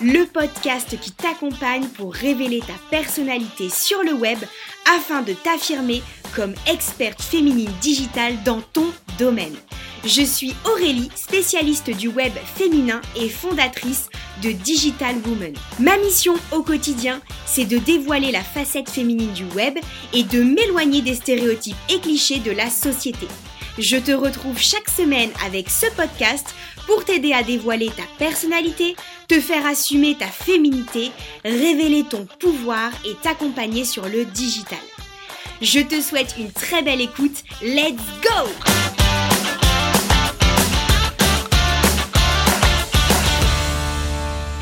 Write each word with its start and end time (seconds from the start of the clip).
Le 0.00 0.24
podcast 0.24 0.98
qui 1.00 1.12
t'accompagne 1.12 1.86
pour 1.88 2.12
révéler 2.12 2.60
ta 2.60 2.74
personnalité 2.90 3.68
sur 3.68 4.02
le 4.02 4.12
web 4.12 4.38
afin 4.96 5.22
de 5.22 5.32
t'affirmer 5.32 6.02
comme 6.34 6.54
experte 6.66 7.22
féminine 7.22 7.70
digitale 7.80 8.34
dans 8.44 8.60
ton 8.60 8.86
domaine. 9.18 9.54
Je 10.04 10.22
suis 10.22 10.54
Aurélie, 10.66 11.10
spécialiste 11.14 11.90
du 11.90 12.08
web 12.08 12.32
féminin 12.56 13.00
et 13.16 13.28
fondatrice 13.28 14.08
de 14.42 14.50
Digital 14.50 15.16
Woman. 15.26 15.54
Ma 15.78 15.96
mission 15.98 16.34
au 16.52 16.62
quotidien, 16.62 17.20
c'est 17.46 17.64
de 17.64 17.78
dévoiler 17.78 18.32
la 18.32 18.42
facette 18.42 18.90
féminine 18.90 19.32
du 19.32 19.44
web 19.56 19.78
et 20.12 20.24
de 20.24 20.42
m'éloigner 20.42 21.00
des 21.00 21.14
stéréotypes 21.14 21.76
et 21.88 22.00
clichés 22.00 22.40
de 22.40 22.50
la 22.50 22.68
société. 22.68 23.28
Je 23.78 23.96
te 23.96 24.12
retrouve 24.12 24.58
chaque 24.58 24.88
semaine 24.88 25.30
avec 25.44 25.68
ce 25.68 25.86
podcast 25.96 26.54
pour 26.86 27.04
t'aider 27.04 27.32
à 27.32 27.42
dévoiler 27.42 27.88
ta 27.88 28.04
personnalité, 28.18 28.96
te 29.28 29.40
faire 29.40 29.66
assumer 29.66 30.14
ta 30.16 30.26
féminité, 30.26 31.10
révéler 31.44 32.04
ton 32.04 32.26
pouvoir 32.38 32.90
et 33.04 33.14
t'accompagner 33.22 33.84
sur 33.84 34.08
le 34.08 34.24
digital. 34.24 34.78
Je 35.60 35.80
te 35.80 36.00
souhaite 36.00 36.34
une 36.38 36.50
très 36.50 36.82
belle 36.82 37.00
écoute. 37.00 37.42
Let's 37.62 38.02
go! 38.22 38.50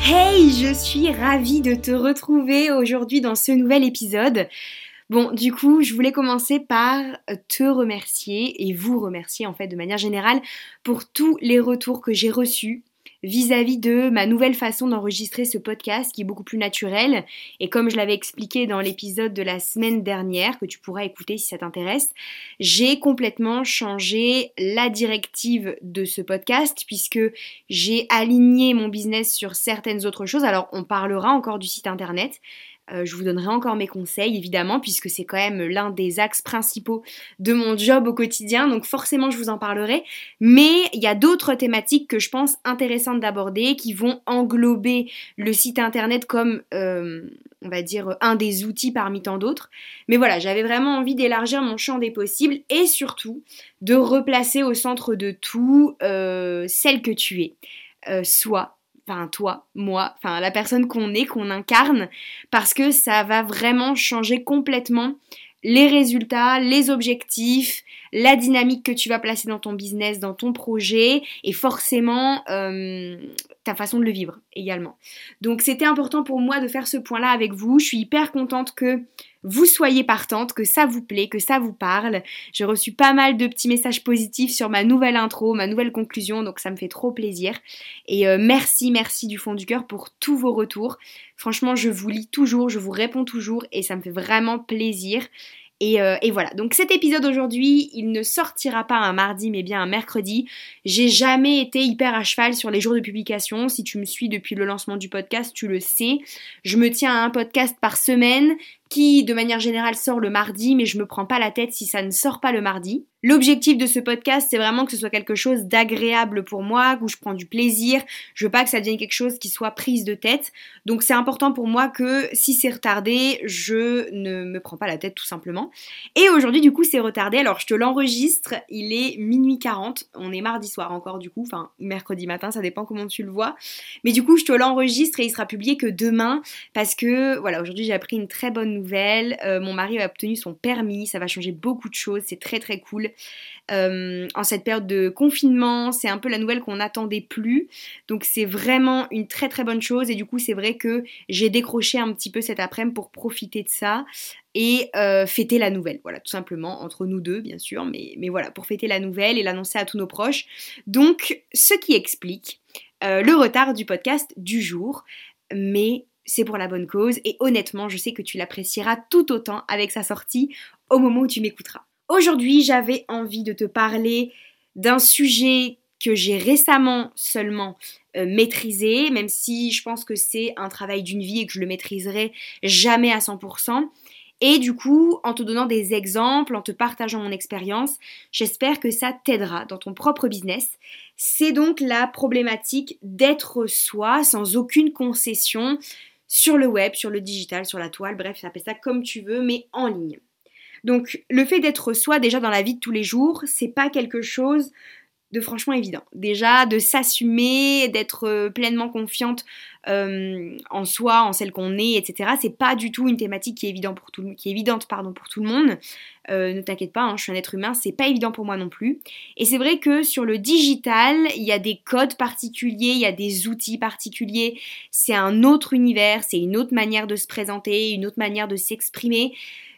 Hey, 0.05 0.51
je 0.51 0.73
suis 0.73 1.11
ravie 1.11 1.61
de 1.61 1.75
te 1.75 1.91
retrouver 1.91 2.71
aujourd'hui 2.71 3.21
dans 3.21 3.35
ce 3.35 3.51
nouvel 3.51 3.83
épisode. 3.83 4.47
Bon, 5.09 5.31
du 5.31 5.53
coup, 5.53 5.81
je 5.81 5.93
voulais 5.93 6.11
commencer 6.11 6.59
par 6.59 7.03
te 7.47 7.63
remercier 7.63 8.67
et 8.67 8.73
vous 8.73 8.99
remercier 8.99 9.45
en 9.45 9.53
fait 9.53 9.67
de 9.67 9.75
manière 9.75 9.97
générale 9.97 10.41
pour 10.83 11.09
tous 11.09 11.37
les 11.41 11.59
retours 11.59 12.01
que 12.01 12.13
j'ai 12.13 12.31
reçus 12.31 12.83
vis-à-vis 13.23 13.77
de 13.77 14.09
ma 14.09 14.25
nouvelle 14.25 14.53
façon 14.53 14.87
d'enregistrer 14.87 15.45
ce 15.45 15.57
podcast 15.57 16.11
qui 16.13 16.21
est 16.21 16.25
beaucoup 16.25 16.43
plus 16.43 16.57
naturel. 16.57 17.25
Et 17.59 17.69
comme 17.69 17.89
je 17.89 17.95
l'avais 17.95 18.13
expliqué 18.13 18.67
dans 18.67 18.81
l'épisode 18.81 19.33
de 19.33 19.41
la 19.41 19.59
semaine 19.59 20.03
dernière, 20.03 20.59
que 20.59 20.65
tu 20.65 20.79
pourras 20.79 21.05
écouter 21.05 21.37
si 21.37 21.47
ça 21.47 21.57
t'intéresse, 21.57 22.13
j'ai 22.59 22.99
complètement 22.99 23.63
changé 23.63 24.51
la 24.57 24.89
directive 24.89 25.77
de 25.81 26.03
ce 26.05 26.21
podcast 26.21 26.83
puisque 26.85 27.19
j'ai 27.69 28.05
aligné 28.09 28.73
mon 28.73 28.89
business 28.89 29.33
sur 29.33 29.55
certaines 29.55 30.05
autres 30.05 30.25
choses. 30.25 30.43
Alors 30.43 30.67
on 30.73 30.83
parlera 30.83 31.29
encore 31.29 31.59
du 31.59 31.67
site 31.67 31.87
internet. 31.87 32.41
Euh, 32.93 33.05
je 33.05 33.15
vous 33.15 33.23
donnerai 33.23 33.47
encore 33.47 33.75
mes 33.75 33.87
conseils, 33.87 34.37
évidemment, 34.37 34.79
puisque 34.79 35.09
c'est 35.09 35.25
quand 35.25 35.37
même 35.37 35.61
l'un 35.61 35.89
des 35.89 36.19
axes 36.19 36.41
principaux 36.41 37.03
de 37.39 37.53
mon 37.53 37.77
job 37.77 38.07
au 38.07 38.13
quotidien, 38.13 38.67
donc 38.67 38.85
forcément 38.85 39.31
je 39.31 39.37
vous 39.37 39.49
en 39.49 39.57
parlerai. 39.57 40.03
Mais 40.39 40.71
il 40.93 41.01
y 41.01 41.07
a 41.07 41.15
d'autres 41.15 41.55
thématiques 41.55 42.09
que 42.09 42.19
je 42.19 42.29
pense 42.29 42.57
intéressantes 42.63 43.19
d'aborder, 43.19 43.75
qui 43.75 43.93
vont 43.93 44.21
englober 44.25 45.11
le 45.37 45.53
site 45.53 45.79
internet 45.79 46.25
comme, 46.25 46.61
euh, 46.73 47.21
on 47.63 47.69
va 47.69 47.81
dire, 47.81 48.17
un 48.21 48.35
des 48.35 48.65
outils 48.65 48.91
parmi 48.91 49.21
tant 49.21 49.37
d'autres. 49.37 49.69
Mais 50.07 50.17
voilà, 50.17 50.39
j'avais 50.39 50.63
vraiment 50.63 50.97
envie 50.97 51.15
d'élargir 51.15 51.61
mon 51.61 51.77
champ 51.77 51.97
des 51.97 52.11
possibles 52.11 52.59
et 52.69 52.85
surtout 52.85 53.41
de 53.81 53.95
replacer 53.95 54.63
au 54.63 54.73
centre 54.73 55.15
de 55.15 55.31
tout 55.31 55.95
euh, 56.03 56.65
celle 56.67 57.01
que 57.01 57.11
tu 57.11 57.41
es. 57.41 57.53
soit 58.23 58.77
enfin 59.07 59.27
toi, 59.27 59.67
moi, 59.75 60.15
enfin 60.17 60.39
la 60.39 60.51
personne 60.51 60.87
qu'on 60.87 61.13
est, 61.13 61.25
qu'on 61.25 61.49
incarne, 61.49 62.09
parce 62.51 62.73
que 62.73 62.91
ça 62.91 63.23
va 63.23 63.43
vraiment 63.43 63.95
changer 63.95 64.43
complètement 64.43 65.15
les 65.63 65.87
résultats, 65.87 66.59
les 66.59 66.89
objectifs, 66.89 67.83
la 68.13 68.35
dynamique 68.35 68.85
que 68.85 68.91
tu 68.91 69.09
vas 69.09 69.19
placer 69.19 69.49
dans 69.49 69.59
ton 69.59 69.73
business, 69.73 70.19
dans 70.19 70.35
ton 70.35 70.53
projet, 70.53 71.23
et 71.43 71.51
forcément 71.51 72.43
euh, 72.47 73.17
ta 73.63 73.73
façon 73.73 73.97
de 73.99 74.05
le 74.05 74.11
vivre 74.11 74.39
également. 74.55 74.97
Donc 75.41 75.61
c'était 75.61 75.85
important 75.85 76.23
pour 76.23 76.39
moi 76.39 76.59
de 76.59 76.67
faire 76.67 76.87
ce 76.87 76.97
point-là 76.97 77.29
avec 77.29 77.53
vous. 77.53 77.79
Je 77.79 77.85
suis 77.85 77.97
hyper 77.97 78.31
contente 78.31 78.75
que 78.75 79.01
vous 79.43 79.65
soyez 79.65 80.03
partante, 80.03 80.53
que 80.53 80.63
ça 80.63 80.85
vous 80.85 81.01
plaît, 81.01 81.27
que 81.27 81.39
ça 81.39 81.59
vous 81.59 81.73
parle. 81.73 82.21
J'ai 82.53 82.65
reçu 82.65 82.93
pas 82.93 83.13
mal 83.13 83.35
de 83.35 83.47
petits 83.47 83.67
messages 83.67 84.03
positifs 84.03 84.51
sur 84.51 84.69
ma 84.69 84.83
nouvelle 84.83 85.17
intro, 85.17 85.53
ma 85.53 85.67
nouvelle 85.67 85.91
conclusion, 85.91 86.43
donc 86.43 86.59
ça 86.59 86.71
me 86.71 86.77
fait 86.77 86.87
trop 86.87 87.11
plaisir. 87.11 87.59
Et 88.07 88.27
euh, 88.27 88.37
merci, 88.39 88.91
merci 88.91 89.27
du 89.27 89.37
fond 89.37 89.55
du 89.55 89.65
cœur 89.65 89.85
pour 89.85 90.11
tous 90.19 90.37
vos 90.37 90.53
retours. 90.53 90.97
Franchement, 91.35 91.75
je 91.75 91.89
vous 91.89 92.09
lis 92.09 92.27
toujours, 92.27 92.69
je 92.69 92.79
vous 92.79 92.91
réponds 92.91 93.25
toujours 93.25 93.65
et 93.71 93.81
ça 93.81 93.95
me 93.95 94.01
fait 94.01 94.11
vraiment 94.11 94.59
plaisir. 94.59 95.27
Euh, 95.83 96.17
et, 96.21 96.31
voilà, 96.31 96.49
donc 96.51 96.73
cet 96.73 96.91
épisode 96.91 97.25
aujourd'hui, 97.25 97.89
il 97.93 98.11
ne 98.11 98.23
sortira 98.23 98.85
pas 98.85 98.97
un 98.97 99.13
mardi 99.13 99.51
mais 99.51 99.63
bien 99.63 99.81
un 99.81 99.85
mercredi. 99.85 100.47
J'ai 100.85 101.09
jamais 101.09 101.59
été 101.59 101.79
hyper 101.81 102.15
à 102.15 102.23
cheval 102.23 102.53
sur 102.53 102.71
les 102.71 102.81
jours 102.81 102.93
de 102.93 102.99
publication. 102.99 103.69
Si 103.69 103.83
tu 103.83 103.97
me 103.97 104.05
suis 104.05 104.29
depuis 104.29 104.55
le 104.55 104.65
lancement 104.65 104.97
du 104.97 105.09
podcast, 105.09 105.53
tu 105.53 105.67
le 105.67 105.79
sais. 105.79 106.19
Je 106.63 106.77
me 106.77 106.89
tiens 106.89 107.13
à 107.13 107.25
un 107.25 107.29
podcast 107.29 107.75
par 107.81 107.97
semaine 107.97 108.55
qui 108.89 109.23
de 109.23 109.33
manière 109.33 109.59
générale 109.59 109.95
sort 109.95 110.19
le 110.19 110.29
mardi, 110.29 110.75
mais 110.75 110.85
je 110.85 110.97
me 110.97 111.05
prends 111.05 111.25
pas 111.25 111.39
la 111.39 111.51
tête 111.51 111.73
si 111.73 111.85
ça 111.85 112.01
ne 112.01 112.11
sort 112.11 112.39
pas 112.39 112.51
le 112.51 112.61
mardi. 112.61 113.05
L'objectif 113.25 113.77
de 113.77 113.87
ce 113.87 113.99
podcast, 113.99 114.47
c'est 114.49 114.57
vraiment 114.57 114.85
que 114.85 114.91
ce 114.91 114.97
soit 114.97 115.09
quelque 115.09 115.33
chose 115.33 115.63
d'agréable 115.63 116.43
pour 116.43 116.61
moi, 116.61 116.97
où 117.01 117.07
je 117.07 117.15
prends 117.15 117.33
du 117.33 117.45
plaisir. 117.45 118.03
Je 118.35 118.45
veux 118.45 118.51
pas 118.51 118.65
que 118.65 118.69
ça 118.69 118.81
devienne 118.81 118.97
quelque 118.97 119.13
chose 119.13 119.39
qui 119.39 119.47
soit 119.47 119.71
prise 119.71 120.03
de 120.03 120.13
tête. 120.13 120.51
Donc 120.85 121.03
c'est 121.03 121.13
important 121.13 121.53
pour 121.53 121.65
moi 121.65 121.87
que 121.87 122.27
si 122.33 122.53
c'est 122.53 122.69
retardé, 122.69 123.39
je 123.45 124.11
ne 124.11 124.43
me 124.43 124.59
prends 124.59 124.75
pas 124.75 124.87
la 124.87 124.97
tête 124.97 125.15
tout 125.15 125.23
simplement. 125.23 125.71
Et 126.15 126.27
aujourd'hui, 126.27 126.59
du 126.59 126.73
coup, 126.73 126.83
c'est 126.83 126.99
retardé. 126.99 127.37
Alors 127.37 127.61
je 127.61 127.65
te 127.65 127.73
l'enregistre, 127.73 128.55
il 128.67 128.91
est 128.91 129.15
minuit 129.17 129.57
40. 129.57 130.09
On 130.15 130.33
est 130.33 130.41
mardi 130.41 130.67
soir 130.67 130.91
encore, 130.91 131.17
du 131.17 131.29
coup, 131.29 131.43
enfin 131.43 131.69
mercredi 131.79 132.27
matin, 132.27 132.51
ça 132.51 132.59
dépend 132.59 132.83
comment 132.83 133.07
tu 133.07 133.23
le 133.23 133.31
vois. 133.31 133.55
Mais 134.03 134.11
du 134.11 134.23
coup, 134.23 134.35
je 134.35 134.43
te 134.43 134.51
l'enregistre 134.51 135.21
et 135.21 135.25
il 135.25 135.29
sera 135.29 135.45
publié 135.45 135.77
que 135.77 135.87
demain 135.87 136.41
parce 136.73 136.93
que 136.93 137.37
voilà, 137.39 137.61
aujourd'hui 137.61 137.85
j'ai 137.85 137.93
appris 137.93 138.17
une 138.17 138.27
très 138.27 138.51
bonne 138.51 138.73
nouvelle 138.73 138.82
euh, 138.91 139.59
mon 139.59 139.73
mari 139.73 139.99
a 139.99 140.05
obtenu 140.05 140.35
son 140.35 140.53
permis, 140.53 141.07
ça 141.07 141.19
va 141.19 141.27
changer 141.27 141.51
beaucoup 141.51 141.89
de 141.89 141.93
choses, 141.93 142.23
c'est 142.25 142.39
très 142.39 142.59
très 142.59 142.79
cool. 142.79 143.09
Euh, 143.71 144.27
en 144.35 144.43
cette 144.43 144.63
période 144.63 144.87
de 144.87 145.09
confinement, 145.09 145.91
c'est 145.91 146.09
un 146.09 146.17
peu 146.17 146.29
la 146.29 146.37
nouvelle 146.37 146.59
qu'on 146.59 146.75
n'attendait 146.75 147.21
plus. 147.21 147.69
Donc 148.07 148.23
c'est 148.23 148.45
vraiment 148.45 149.07
une 149.11 149.27
très 149.27 149.49
très 149.49 149.63
bonne 149.63 149.81
chose 149.81 150.09
et 150.09 150.15
du 150.15 150.25
coup 150.25 150.39
c'est 150.39 150.53
vrai 150.53 150.75
que 150.75 151.03
j'ai 151.29 151.49
décroché 151.49 151.99
un 151.99 152.11
petit 152.13 152.31
peu 152.31 152.41
cet 152.41 152.59
après-midi 152.59 152.93
pour 152.93 153.11
profiter 153.11 153.63
de 153.63 153.69
ça 153.69 154.05
et 154.55 154.89
euh, 154.95 155.25
fêter 155.25 155.57
la 155.57 155.69
nouvelle. 155.69 155.99
Voilà, 156.03 156.19
tout 156.19 156.31
simplement, 156.31 156.81
entre 156.81 157.05
nous 157.05 157.21
deux 157.21 157.41
bien 157.41 157.57
sûr, 157.57 157.85
mais, 157.85 158.15
mais 158.17 158.29
voilà, 158.29 158.51
pour 158.51 158.65
fêter 158.65 158.87
la 158.87 158.99
nouvelle 158.99 159.37
et 159.37 159.43
l'annoncer 159.43 159.79
à 159.79 159.85
tous 159.85 159.97
nos 159.97 160.07
proches. 160.07 160.45
Donc 160.87 161.41
ce 161.53 161.73
qui 161.75 161.93
explique 161.93 162.59
le 163.01 163.35
retard 163.35 163.73
du 163.73 163.85
podcast 163.85 164.33
du 164.37 164.61
jour. 164.61 165.03
Mais 165.53 166.05
c'est 166.25 166.45
pour 166.45 166.57
la 166.57 166.67
bonne 166.67 166.87
cause 166.87 167.19
et 167.25 167.35
honnêtement, 167.39 167.89
je 167.89 167.97
sais 167.97 168.13
que 168.13 168.21
tu 168.21 168.37
l'apprécieras 168.37 168.97
tout 169.09 169.31
autant 169.31 169.63
avec 169.67 169.91
sa 169.91 170.03
sortie 170.03 170.55
au 170.89 170.99
moment 170.99 171.21
où 171.21 171.27
tu 171.27 171.41
m'écouteras. 171.41 171.83
Aujourd'hui, 172.09 172.63
j'avais 172.63 173.05
envie 173.07 173.43
de 173.43 173.53
te 173.53 173.63
parler 173.63 174.31
d'un 174.75 174.99
sujet 174.99 175.77
que 176.03 176.15
j'ai 176.15 176.37
récemment 176.37 177.11
seulement 177.15 177.77
euh, 178.17 178.25
maîtrisé, 178.25 179.09
même 179.09 179.29
si 179.29 179.71
je 179.71 179.81
pense 179.83 180.03
que 180.03 180.15
c'est 180.15 180.53
un 180.57 180.67
travail 180.67 181.01
d'une 181.01 181.21
vie 181.21 181.39
et 181.39 181.45
que 181.45 181.53
je 181.53 181.59
le 181.59 181.65
maîtriserai 181.65 182.33
jamais 182.61 183.11
à 183.11 183.19
100%. 183.19 183.87
Et 184.41 184.59
du 184.59 184.75
coup, 184.75 185.19
en 185.23 185.33
te 185.33 185.41
donnant 185.41 185.65
des 185.65 185.93
exemples, 185.93 186.55
en 186.55 186.61
te 186.61 186.73
partageant 186.73 187.21
mon 187.21 187.31
expérience, 187.31 187.91
j'espère 188.33 188.81
que 188.81 188.91
ça 188.91 189.17
t'aidera 189.23 189.63
dans 189.65 189.77
ton 189.77 189.93
propre 189.93 190.27
business. 190.27 190.71
C'est 191.15 191.53
donc 191.53 191.79
la 191.79 192.07
problématique 192.07 192.97
d'être 193.01 193.67
soi 193.67 194.25
sans 194.25 194.57
aucune 194.57 194.91
concession, 194.91 195.79
sur 196.35 196.57
le 196.57 196.65
web, 196.65 196.95
sur 196.95 197.11
le 197.11 197.21
digital, 197.21 197.63
sur 197.63 197.77
la 197.77 197.89
toile, 197.89 198.17
bref, 198.17 198.43
appelle 198.43 198.63
ça 198.65 198.73
comme 198.73 199.03
tu 199.03 199.21
veux, 199.21 199.43
mais 199.43 199.67
en 199.71 199.85
ligne. 199.85 200.17
Donc 200.83 201.23
le 201.29 201.45
fait 201.45 201.59
d'être 201.59 201.93
soi 201.93 202.17
déjà 202.17 202.39
dans 202.39 202.49
la 202.49 202.63
vie 202.63 202.73
de 202.73 202.79
tous 202.79 202.89
les 202.89 203.03
jours, 203.03 203.43
c'est 203.45 203.67
pas 203.67 203.91
quelque 203.91 204.23
chose 204.23 204.71
de 205.31 205.39
franchement 205.39 205.73
évident. 205.73 206.01
Déjà, 206.15 206.65
de 206.65 206.79
s'assumer, 206.79 207.87
d'être 207.89 208.27
euh, 208.27 208.49
pleinement 208.49 208.89
confiante 208.89 209.45
euh, 209.87 210.57
en 210.69 210.85
soi, 210.85 211.23
en 211.23 211.33
celle 211.33 211.51
qu'on 211.51 211.77
est, 211.77 211.93
etc. 211.93 212.31
C'est 212.41 212.57
pas 212.57 212.75
du 212.75 212.91
tout 212.91 213.07
une 213.07 213.17
thématique 213.17 213.57
qui 213.57 213.67
est, 213.67 213.93
pour 213.93 214.11
tout, 214.11 214.33
qui 214.35 214.49
est 214.49 214.51
évidente 214.51 214.87
pardon, 214.87 215.13
pour 215.13 215.27
tout 215.27 215.43
le 215.43 215.49
monde. 215.49 215.77
Euh, 216.29 216.53
ne 216.53 216.61
t'inquiète 216.61 216.93
pas, 216.93 217.01
hein, 217.01 217.17
je 217.17 217.23
suis 217.23 217.31
un 217.33 217.35
être 217.35 217.53
humain, 217.53 217.73
c'est 217.73 217.91
pas 217.91 218.07
évident 218.07 218.31
pour 218.31 218.45
moi 218.45 218.55
non 218.55 218.69
plus. 218.69 218.99
Et 219.35 219.43
c'est 219.43 219.57
vrai 219.57 219.79
que 219.79 220.03
sur 220.03 220.23
le 220.23 220.37
digital, 220.37 221.17
il 221.35 221.43
y 221.43 221.51
a 221.51 221.59
des 221.59 221.81
codes 221.83 222.15
particuliers, 222.15 222.93
il 222.93 222.99
y 222.99 223.05
a 223.05 223.11
des 223.11 223.47
outils 223.47 223.77
particuliers, 223.77 224.57
c'est 224.89 225.15
un 225.15 225.43
autre 225.43 225.73
univers, 225.73 226.23
c'est 226.23 226.39
une 226.39 226.55
autre 226.55 226.73
manière 226.73 227.07
de 227.07 227.17
se 227.17 227.27
présenter, 227.27 227.91
une 227.91 228.05
autre 228.05 228.19
manière 228.19 228.47
de 228.47 228.55
s'exprimer. 228.55 229.33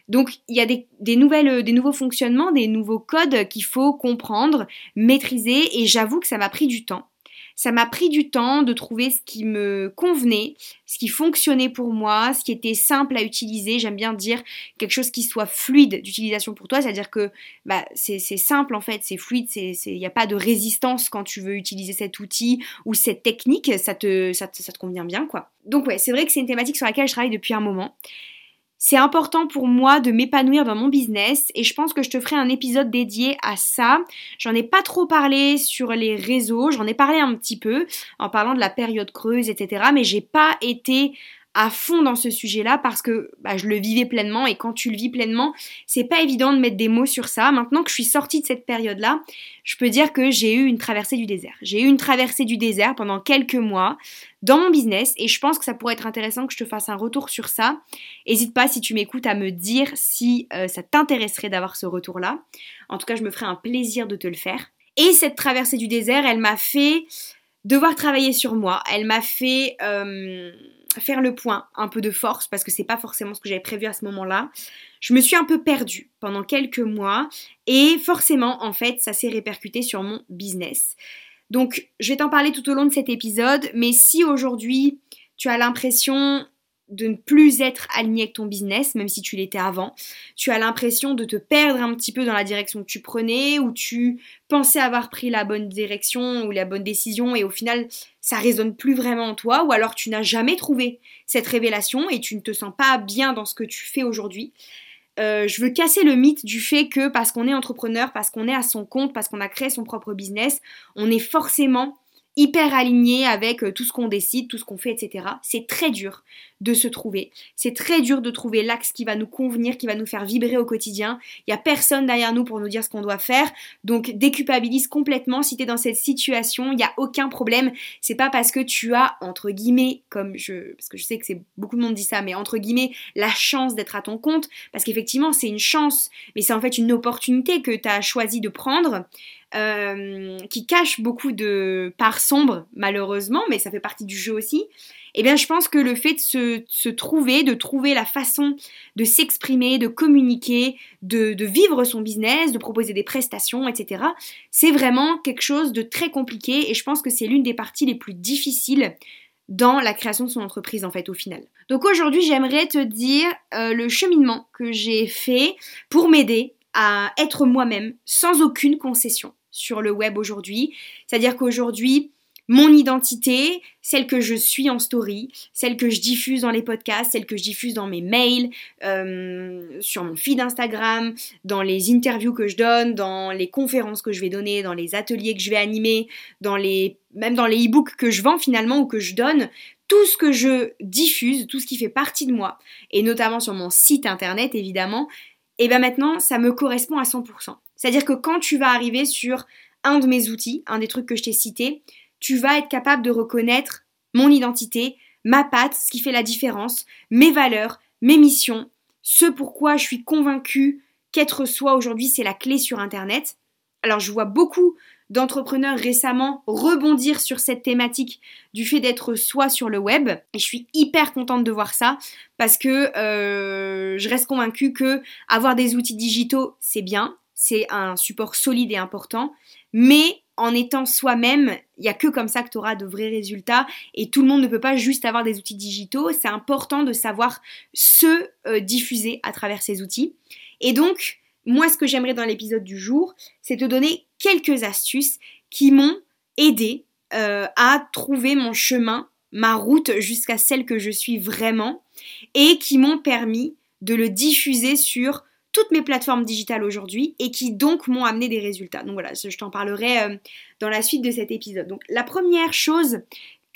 Donc 0.08 0.38
il 0.46 0.56
y 0.56 0.60
a 0.60 0.66
des, 0.66 1.16
nouvelles, 1.16 1.48
euh, 1.48 1.62
des 1.62 1.72
nouveaux 1.72 1.92
fonctionnements, 1.92 2.52
des 2.52 2.68
nouveaux 2.68 3.00
codes 3.00 3.48
qu'il 3.48 3.64
faut 3.64 3.92
comprendre, 3.92 4.66
maîtriser, 4.94 5.80
et 5.80 5.86
j'avoue 5.86 6.20
que 6.20 6.28
ça 6.28 6.38
m'a 6.38 6.48
pris 6.48 6.68
du 6.68 6.84
temps. 6.84 7.08
Ça 7.56 7.72
m'a 7.72 7.86
pris 7.86 8.10
du 8.10 8.28
temps 8.28 8.62
de 8.62 8.72
trouver 8.74 9.10
ce 9.10 9.20
qui 9.24 9.44
me 9.44 9.92
convenait, 9.96 10.54
ce 10.84 10.98
qui 10.98 11.08
fonctionnait 11.08 11.70
pour 11.70 11.92
moi, 11.92 12.34
ce 12.34 12.44
qui 12.44 12.52
était 12.52 12.74
simple 12.74 13.16
à 13.16 13.22
utiliser. 13.22 13.78
J'aime 13.78 13.96
bien 13.96 14.12
dire 14.12 14.42
quelque 14.76 14.90
chose 14.90 15.10
qui 15.10 15.22
soit 15.22 15.46
fluide 15.46 16.02
d'utilisation 16.02 16.52
pour 16.52 16.68
toi, 16.68 16.82
c'est-à-dire 16.82 17.10
que 17.10 17.30
bah, 17.64 17.84
c'est 17.94 18.18
simple 18.18 18.74
en 18.74 18.82
fait, 18.82 19.00
c'est 19.02 19.16
fluide, 19.16 19.48
il 19.56 19.98
n'y 19.98 20.06
a 20.06 20.10
pas 20.10 20.26
de 20.26 20.36
résistance 20.36 21.08
quand 21.08 21.24
tu 21.24 21.40
veux 21.40 21.56
utiliser 21.56 21.94
cet 21.94 22.20
outil 22.20 22.62
ou 22.84 22.92
cette 22.92 23.22
technique, 23.22 23.72
ça 23.78 23.94
te, 23.94 24.34
ça 24.34 24.46
te, 24.46 24.62
ça 24.62 24.72
te 24.72 24.78
convient 24.78 25.06
bien 25.06 25.26
quoi. 25.26 25.50
Donc 25.64 25.86
ouais, 25.86 25.98
c'est 25.98 26.12
vrai 26.12 26.26
que 26.26 26.32
c'est 26.32 26.40
une 26.40 26.46
thématique 26.46 26.76
sur 26.76 26.86
laquelle 26.86 27.08
je 27.08 27.12
travaille 27.12 27.30
depuis 27.30 27.54
un 27.54 27.60
moment. 27.60 27.96
C'est 28.78 28.96
important 28.96 29.46
pour 29.46 29.68
moi 29.68 30.00
de 30.00 30.12
m'épanouir 30.12 30.64
dans 30.64 30.74
mon 30.74 30.88
business 30.88 31.46
et 31.54 31.64
je 31.64 31.74
pense 31.74 31.92
que 31.94 32.02
je 32.02 32.10
te 32.10 32.20
ferai 32.20 32.36
un 32.36 32.48
épisode 32.48 32.90
dédié 32.90 33.38
à 33.42 33.56
ça. 33.56 34.00
J'en 34.38 34.54
ai 34.54 34.62
pas 34.62 34.82
trop 34.82 35.06
parlé 35.06 35.56
sur 35.56 35.92
les 35.92 36.14
réseaux, 36.14 36.70
j'en 36.70 36.86
ai 36.86 36.94
parlé 36.94 37.18
un 37.18 37.34
petit 37.34 37.58
peu 37.58 37.86
en 38.18 38.28
parlant 38.28 38.54
de 38.54 38.60
la 38.60 38.70
période 38.70 39.10
creuse, 39.12 39.48
etc. 39.48 39.86
Mais 39.94 40.04
j'ai 40.04 40.20
pas 40.20 40.56
été 40.60 41.12
à 41.56 41.70
fond 41.70 42.02
dans 42.02 42.14
ce 42.14 42.28
sujet-là 42.28 42.76
parce 42.76 43.00
que 43.00 43.30
bah, 43.40 43.56
je 43.56 43.66
le 43.66 43.76
vivais 43.76 44.04
pleinement 44.04 44.46
et 44.46 44.56
quand 44.56 44.74
tu 44.74 44.90
le 44.90 44.96
vis 44.96 45.08
pleinement, 45.08 45.54
c'est 45.86 46.04
pas 46.04 46.20
évident 46.20 46.52
de 46.52 46.58
mettre 46.58 46.76
des 46.76 46.88
mots 46.88 47.06
sur 47.06 47.28
ça. 47.28 47.50
Maintenant 47.50 47.82
que 47.82 47.88
je 47.88 47.94
suis 47.94 48.04
sortie 48.04 48.42
de 48.42 48.46
cette 48.46 48.66
période-là, 48.66 49.22
je 49.64 49.76
peux 49.76 49.88
dire 49.88 50.12
que 50.12 50.30
j'ai 50.30 50.54
eu 50.54 50.66
une 50.66 50.76
traversée 50.76 51.16
du 51.16 51.24
désert. 51.24 51.54
J'ai 51.62 51.80
eu 51.80 51.86
une 51.86 51.96
traversée 51.96 52.44
du 52.44 52.58
désert 52.58 52.94
pendant 52.94 53.20
quelques 53.20 53.54
mois 53.54 53.96
dans 54.42 54.58
mon 54.58 54.68
business 54.68 55.14
et 55.16 55.28
je 55.28 55.40
pense 55.40 55.58
que 55.58 55.64
ça 55.64 55.72
pourrait 55.72 55.94
être 55.94 56.06
intéressant 56.06 56.46
que 56.46 56.52
je 56.52 56.58
te 56.58 56.68
fasse 56.68 56.90
un 56.90 56.94
retour 56.94 57.30
sur 57.30 57.48
ça. 57.48 57.80
N'hésite 58.28 58.52
pas 58.52 58.68
si 58.68 58.82
tu 58.82 58.92
m'écoutes 58.92 59.26
à 59.26 59.34
me 59.34 59.50
dire 59.50 59.90
si 59.94 60.48
euh, 60.52 60.68
ça 60.68 60.82
t'intéresserait 60.82 61.48
d'avoir 61.48 61.74
ce 61.74 61.86
retour-là. 61.86 62.38
En 62.90 62.98
tout 62.98 63.06
cas, 63.06 63.16
je 63.16 63.22
me 63.22 63.30
ferai 63.30 63.46
un 63.46 63.56
plaisir 63.56 64.06
de 64.06 64.16
te 64.16 64.26
le 64.26 64.34
faire. 64.34 64.72
Et 64.98 65.12
cette 65.12 65.36
traversée 65.36 65.78
du 65.78 65.88
désert, 65.88 66.26
elle 66.26 66.38
m'a 66.38 66.58
fait 66.58 67.06
devoir 67.64 67.94
travailler 67.94 68.34
sur 68.34 68.54
moi. 68.54 68.82
Elle 68.92 69.06
m'a 69.06 69.22
fait 69.22 69.76
euh, 69.82 70.52
faire 71.00 71.20
le 71.20 71.34
point, 71.34 71.66
un 71.74 71.88
peu 71.88 72.00
de 72.00 72.10
force, 72.10 72.46
parce 72.48 72.64
que 72.64 72.70
c'est 72.70 72.84
pas 72.84 72.96
forcément 72.96 73.34
ce 73.34 73.40
que 73.40 73.48
j'avais 73.48 73.60
prévu 73.60 73.86
à 73.86 73.92
ce 73.92 74.04
moment-là. 74.04 74.50
Je 75.00 75.14
me 75.14 75.20
suis 75.20 75.36
un 75.36 75.44
peu 75.44 75.62
perdue 75.62 76.10
pendant 76.20 76.42
quelques 76.42 76.78
mois 76.80 77.28
et 77.66 77.98
forcément, 77.98 78.62
en 78.64 78.72
fait, 78.72 79.00
ça 79.00 79.12
s'est 79.12 79.28
répercuté 79.28 79.82
sur 79.82 80.02
mon 80.02 80.22
business. 80.28 80.96
Donc, 81.50 81.88
je 82.00 82.12
vais 82.12 82.16
t'en 82.16 82.28
parler 82.28 82.52
tout 82.52 82.68
au 82.68 82.74
long 82.74 82.86
de 82.86 82.92
cet 82.92 83.08
épisode, 83.08 83.70
mais 83.74 83.92
si 83.92 84.24
aujourd'hui 84.24 84.98
tu 85.36 85.48
as 85.48 85.58
l'impression 85.58 86.46
de 86.88 87.08
ne 87.08 87.14
plus 87.14 87.60
être 87.60 87.88
aligné 87.96 88.22
avec 88.22 88.34
ton 88.34 88.46
business, 88.46 88.94
même 88.94 89.08
si 89.08 89.20
tu 89.20 89.36
l'étais 89.36 89.58
avant. 89.58 89.94
Tu 90.36 90.50
as 90.50 90.58
l'impression 90.58 91.14
de 91.14 91.24
te 91.24 91.36
perdre 91.36 91.82
un 91.82 91.94
petit 91.94 92.12
peu 92.12 92.24
dans 92.24 92.32
la 92.32 92.44
direction 92.44 92.80
que 92.80 92.86
tu 92.86 93.00
prenais, 93.00 93.58
ou 93.58 93.72
tu 93.72 94.20
pensais 94.48 94.78
avoir 94.78 95.10
pris 95.10 95.30
la 95.30 95.44
bonne 95.44 95.68
direction 95.68 96.46
ou 96.46 96.50
la 96.50 96.64
bonne 96.64 96.84
décision, 96.84 97.34
et 97.34 97.44
au 97.44 97.50
final, 97.50 97.88
ça 98.20 98.36
résonne 98.36 98.76
plus 98.76 98.94
vraiment 98.94 99.26
en 99.26 99.34
toi, 99.34 99.64
ou 99.64 99.72
alors 99.72 99.94
tu 99.94 100.10
n'as 100.10 100.22
jamais 100.22 100.56
trouvé 100.56 101.00
cette 101.26 101.46
révélation 101.46 102.08
et 102.08 102.20
tu 102.20 102.36
ne 102.36 102.40
te 102.40 102.52
sens 102.52 102.72
pas 102.76 102.98
bien 102.98 103.32
dans 103.32 103.44
ce 103.44 103.54
que 103.54 103.64
tu 103.64 103.84
fais 103.84 104.02
aujourd'hui. 104.02 104.52
Euh, 105.18 105.48
je 105.48 105.62
veux 105.62 105.70
casser 105.70 106.04
le 106.04 106.14
mythe 106.14 106.44
du 106.44 106.60
fait 106.60 106.88
que 106.88 107.08
parce 107.08 107.32
qu'on 107.32 107.48
est 107.48 107.54
entrepreneur, 107.54 108.12
parce 108.12 108.30
qu'on 108.30 108.48
est 108.48 108.54
à 108.54 108.62
son 108.62 108.84
compte, 108.84 109.14
parce 109.14 109.28
qu'on 109.28 109.40
a 109.40 109.48
créé 109.48 109.70
son 109.70 109.84
propre 109.84 110.12
business, 110.12 110.60
on 110.94 111.10
est 111.10 111.18
forcément 111.18 111.96
hyper 112.36 112.74
aligné 112.74 113.26
avec 113.26 113.64
euh, 113.64 113.72
tout 113.72 113.84
ce 113.84 113.92
qu'on 113.92 114.08
décide, 114.08 114.48
tout 114.48 114.58
ce 114.58 114.64
qu'on 114.64 114.76
fait, 114.76 114.90
etc. 114.90 115.26
C'est 115.42 115.66
très 115.66 115.90
dur 115.90 116.22
de 116.60 116.72
se 116.74 116.88
trouver. 116.88 117.30
C'est 117.54 117.74
très 117.74 118.00
dur 118.00 118.22
de 118.22 118.30
trouver 118.30 118.62
l'axe 118.62 118.92
qui 118.92 119.04
va 119.04 119.14
nous 119.14 119.26
convenir, 119.26 119.76
qui 119.76 119.86
va 119.86 119.94
nous 119.94 120.06
faire 120.06 120.24
vibrer 120.24 120.56
au 120.56 120.64
quotidien. 120.64 121.18
Il 121.40 121.50
n'y 121.50 121.54
a 121.54 121.58
personne 121.58 122.06
derrière 122.06 122.32
nous 122.32 122.44
pour 122.44 122.60
nous 122.60 122.68
dire 122.68 122.82
ce 122.82 122.88
qu'on 122.88 123.02
doit 123.02 123.18
faire. 123.18 123.50
Donc 123.84 124.10
déculpabilise 124.12 124.86
complètement 124.86 125.42
si 125.42 125.56
tu 125.56 125.64
es 125.64 125.66
dans 125.66 125.76
cette 125.76 125.96
situation. 125.96 126.72
Il 126.72 126.76
n'y 126.76 126.84
a 126.84 126.92
aucun 126.96 127.28
problème. 127.28 127.72
C'est 128.00 128.14
pas 128.14 128.30
parce 128.30 128.52
que 128.52 128.60
tu 128.60 128.94
as, 128.94 129.16
entre 129.20 129.50
guillemets, 129.50 130.00
comme 130.08 130.36
je. 130.36 130.74
Parce 130.74 130.88
que 130.88 130.96
je 130.96 131.04
sais 131.04 131.18
que 131.18 131.26
c'est 131.26 131.42
beaucoup 131.58 131.76
de 131.76 131.82
monde 131.82 131.94
dit 131.94 132.04
ça, 132.04 132.22
mais 132.22 132.34
entre 132.34 132.58
guillemets, 132.58 132.92
la 133.14 133.30
chance 133.30 133.74
d'être 133.74 133.96
à 133.96 134.02
ton 134.02 134.16
compte. 134.16 134.48
Parce 134.72 134.84
qu'effectivement, 134.84 135.32
c'est 135.32 135.48
une 135.48 135.58
chance, 135.58 136.10
mais 136.34 136.42
c'est 136.42 136.54
en 136.54 136.60
fait 136.60 136.78
une 136.78 136.92
opportunité 136.92 137.60
que 137.60 137.72
tu 137.72 137.88
as 137.88 138.00
choisi 138.00 138.40
de 138.40 138.48
prendre. 138.48 139.04
Euh, 139.54 140.38
qui 140.50 140.66
cache 140.66 141.00
beaucoup 141.00 141.30
de 141.30 141.94
parts 141.98 142.18
sombres, 142.18 142.66
malheureusement, 142.74 143.42
mais 143.48 143.60
ça 143.60 143.70
fait 143.70 143.78
partie 143.78 144.04
du 144.04 144.16
jeu 144.16 144.34
aussi. 144.34 144.64
Eh 145.14 145.22
bien, 145.22 145.36
je 145.36 145.46
pense 145.46 145.68
que 145.68 145.78
le 145.78 145.94
fait 145.94 146.14
de 146.14 146.64
se, 146.68 146.88
trouver, 146.88 147.44
de 147.44 147.54
trouver 147.54 147.94
la 147.94 148.04
façon 148.04 148.56
de 148.96 149.04
s'exprimer, 149.04 149.78
de 149.78 149.86
communiquer, 149.86 150.76
de, 151.02 151.44
vivre 151.44 151.84
son 151.84 152.00
business, 152.00 152.52
de 152.52 152.58
proposer 152.58 152.92
des 152.92 153.04
prestations, 153.04 153.68
etc., 153.68 154.02
c'est 154.50 154.72
vraiment 154.72 155.16
quelque 155.18 155.42
chose 155.42 155.72
de 155.72 155.82
très 155.82 156.10
compliqué 156.10 156.68
et 156.68 156.74
je 156.74 156.82
pense 156.82 157.00
que 157.00 157.08
c'est 157.08 157.28
l'une 157.28 157.44
des 157.44 157.54
parties 157.54 157.86
les 157.86 157.94
plus 157.94 158.14
difficiles 158.14 158.96
dans 159.48 159.78
la 159.78 159.94
création 159.94 160.24
de 160.24 160.30
son 160.30 160.40
entreprise 160.40 160.84
en 160.84 160.90
fait 160.90 161.08
au 161.08 161.14
final. 161.14 161.44
Donc 161.68 161.84
aujourd'hui 161.84 162.20
j'aimerais 162.20 162.66
te 162.66 162.82
dire 162.82 163.28
euh, 163.54 163.74
le 163.74 163.88
cheminement 163.88 164.48
que 164.52 164.72
j'ai 164.72 165.06
fait 165.06 165.54
pour 165.88 166.08
m'aider 166.08 166.55
à 166.76 167.12
être 167.18 167.46
moi-même 167.46 167.94
sans 168.04 168.42
aucune 168.42 168.78
concession 168.78 169.32
sur 169.50 169.80
le 169.80 169.90
web 169.90 170.18
aujourd'hui. 170.18 170.74
C'est-à-dire 171.06 171.36
qu'aujourd'hui, 171.36 172.12
mon 172.48 172.68
identité, 172.68 173.60
celle 173.82 174.06
que 174.06 174.20
je 174.20 174.34
suis 174.34 174.70
en 174.70 174.78
story, 174.78 175.32
celle 175.52 175.76
que 175.76 175.90
je 175.90 176.00
diffuse 176.00 176.42
dans 176.42 176.50
les 176.50 176.62
podcasts, 176.62 177.12
celle 177.12 177.26
que 177.26 177.36
je 177.36 177.42
diffuse 177.42 177.74
dans 177.74 177.88
mes 177.88 178.02
mails, 178.02 178.50
euh, 178.84 179.66
sur 179.80 180.04
mon 180.04 180.14
feed 180.14 180.38
Instagram, 180.38 181.14
dans 181.44 181.62
les 181.62 181.90
interviews 181.90 182.32
que 182.32 182.46
je 182.46 182.56
donne, 182.56 182.94
dans 182.94 183.32
les 183.32 183.48
conférences 183.48 184.00
que 184.00 184.12
je 184.12 184.20
vais 184.20 184.28
donner, 184.28 184.62
dans 184.62 184.74
les 184.74 184.94
ateliers 184.94 185.34
que 185.34 185.42
je 185.42 185.50
vais 185.50 185.56
animer, 185.56 186.06
dans 186.40 186.56
les, 186.56 186.98
même 187.14 187.34
dans 187.34 187.46
les 187.46 187.66
e-books 187.66 187.96
que 187.96 188.10
je 188.10 188.22
vends 188.22 188.38
finalement 188.38 188.78
ou 188.78 188.86
que 188.86 189.00
je 189.00 189.16
donne, 189.16 189.48
tout 189.88 190.04
ce 190.06 190.16
que 190.16 190.30
je 190.30 190.70
diffuse, 190.80 191.46
tout 191.46 191.58
ce 191.58 191.66
qui 191.66 191.76
fait 191.76 191.88
partie 191.88 192.26
de 192.26 192.32
moi, 192.32 192.58
et 192.90 193.02
notamment 193.02 193.40
sur 193.40 193.54
mon 193.54 193.70
site 193.70 194.06
internet 194.06 194.54
évidemment, 194.54 195.08
et 195.58 195.68
bien 195.68 195.78
maintenant, 195.78 196.18
ça 196.20 196.38
me 196.38 196.52
correspond 196.52 196.98
à 196.98 197.04
100%. 197.04 197.56
C'est-à-dire 197.76 198.04
que 198.04 198.12
quand 198.12 198.40
tu 198.40 198.58
vas 198.58 198.70
arriver 198.70 199.04
sur 199.04 199.46
un 199.84 199.98
de 199.98 200.06
mes 200.06 200.30
outils, 200.30 200.62
un 200.66 200.78
des 200.78 200.88
trucs 200.88 201.06
que 201.06 201.16
je 201.16 201.22
t'ai 201.22 201.32
cité, 201.32 201.82
tu 202.20 202.36
vas 202.36 202.58
être 202.58 202.68
capable 202.68 203.02
de 203.02 203.10
reconnaître 203.10 203.84
mon 204.14 204.30
identité, 204.30 204.96
ma 205.24 205.44
patte, 205.44 205.74
ce 205.74 205.90
qui 205.90 206.00
fait 206.00 206.12
la 206.12 206.22
différence, 206.22 206.86
mes 207.10 207.30
valeurs, 207.30 207.80
mes 208.00 208.18
missions, 208.18 208.70
ce 209.02 209.26
pourquoi 209.26 209.76
je 209.76 209.84
suis 209.84 210.04
convaincue 210.04 210.84
qu'être 211.12 211.44
soi 211.44 211.74
aujourd'hui, 211.74 212.08
c'est 212.08 212.22
la 212.22 212.34
clé 212.34 212.58
sur 212.58 212.78
Internet. 212.78 213.36
Alors 213.82 214.00
je 214.00 214.12
vois 214.12 214.24
beaucoup 214.24 214.76
d'entrepreneurs 215.10 215.78
récemment 215.78 216.42
rebondir 216.46 217.20
sur 217.20 217.40
cette 217.40 217.62
thématique 217.62 218.20
du 218.54 218.66
fait 218.66 218.80
d'être 218.80 219.14
soi 219.14 219.48
sur 219.48 219.68
le 219.68 219.78
web. 219.78 220.08
Et 220.32 220.38
je 220.38 220.44
suis 220.44 220.66
hyper 220.74 221.12
contente 221.12 221.44
de 221.44 221.50
voir 221.52 221.74
ça 221.74 221.98
parce 222.36 222.58
que 222.58 222.96
euh, 222.96 223.98
je 223.98 224.08
reste 224.08 224.26
convaincue 224.26 224.72
que 224.72 225.02
avoir 225.28 225.54
des 225.54 225.76
outils 225.76 225.96
digitaux, 225.96 226.56
c'est 226.60 226.82
bien, 226.82 227.16
c'est 227.34 227.66
un 227.70 227.96
support 227.96 228.34
solide 228.34 228.72
et 228.72 228.76
important, 228.76 229.32
mais 229.72 230.22
en 230.36 230.54
étant 230.54 230.84
soi-même, 230.84 231.56
il 231.78 231.82
n'y 231.82 231.88
a 231.88 231.94
que 231.94 232.08
comme 232.08 232.28
ça 232.28 232.42
que 232.42 232.50
tu 232.50 232.58
auras 232.58 232.74
de 232.74 232.84
vrais 232.84 233.08
résultats 233.08 233.66
et 233.94 234.10
tout 234.10 234.22
le 234.22 234.28
monde 234.28 234.42
ne 234.42 234.48
peut 234.48 234.60
pas 234.60 234.76
juste 234.76 235.04
avoir 235.04 235.24
des 235.24 235.38
outils 235.38 235.54
digitaux, 235.54 236.10
c'est 236.12 236.28
important 236.28 236.82
de 236.82 236.92
savoir 236.92 237.40
se 237.72 238.28
euh, 238.46 238.60
diffuser 238.60 239.20
à 239.22 239.32
travers 239.32 239.62
ces 239.62 239.82
outils. 239.82 240.14
Et 240.60 240.72
donc, 240.72 241.20
moi, 241.46 241.68
ce 241.68 241.76
que 241.76 241.86
j'aimerais 241.86 242.14
dans 242.14 242.24
l'épisode 242.24 242.64
du 242.64 242.78
jour, 242.78 243.14
c'est 243.40 243.56
te 243.56 243.64
donner 243.64 244.05
quelques 244.18 244.62
astuces 244.62 245.18
qui 245.50 245.72
m'ont 245.72 245.96
aidé 246.36 246.84
euh, 247.14 247.46
à 247.56 247.86
trouver 247.92 248.34
mon 248.34 248.52
chemin, 248.52 249.08
ma 249.32 249.54
route 249.54 249.92
jusqu'à 249.98 250.38
celle 250.38 250.64
que 250.64 250.78
je 250.78 250.90
suis 250.90 251.18
vraiment 251.18 251.82
et 252.34 252.58
qui 252.58 252.78
m'ont 252.78 252.98
permis 252.98 253.54
de 253.80 253.94
le 253.94 254.08
diffuser 254.08 254.76
sur 254.76 255.24
toutes 255.52 255.70
mes 255.70 255.82
plateformes 255.82 256.24
digitales 256.24 256.64
aujourd'hui 256.64 257.14
et 257.18 257.30
qui 257.30 257.52
donc 257.52 257.88
m'ont 257.88 258.04
amené 258.04 258.28
des 258.28 258.40
résultats. 258.40 258.82
Donc 258.82 258.92
voilà, 258.92 259.12
je 259.14 259.36
t'en 259.38 259.50
parlerai 259.50 260.02
euh, 260.02 260.16
dans 260.60 260.68
la 260.68 260.82
suite 260.82 261.02
de 261.02 261.10
cet 261.10 261.30
épisode. 261.30 261.68
Donc 261.68 261.82
la 261.88 262.02
première 262.02 262.52
chose 262.52 263.00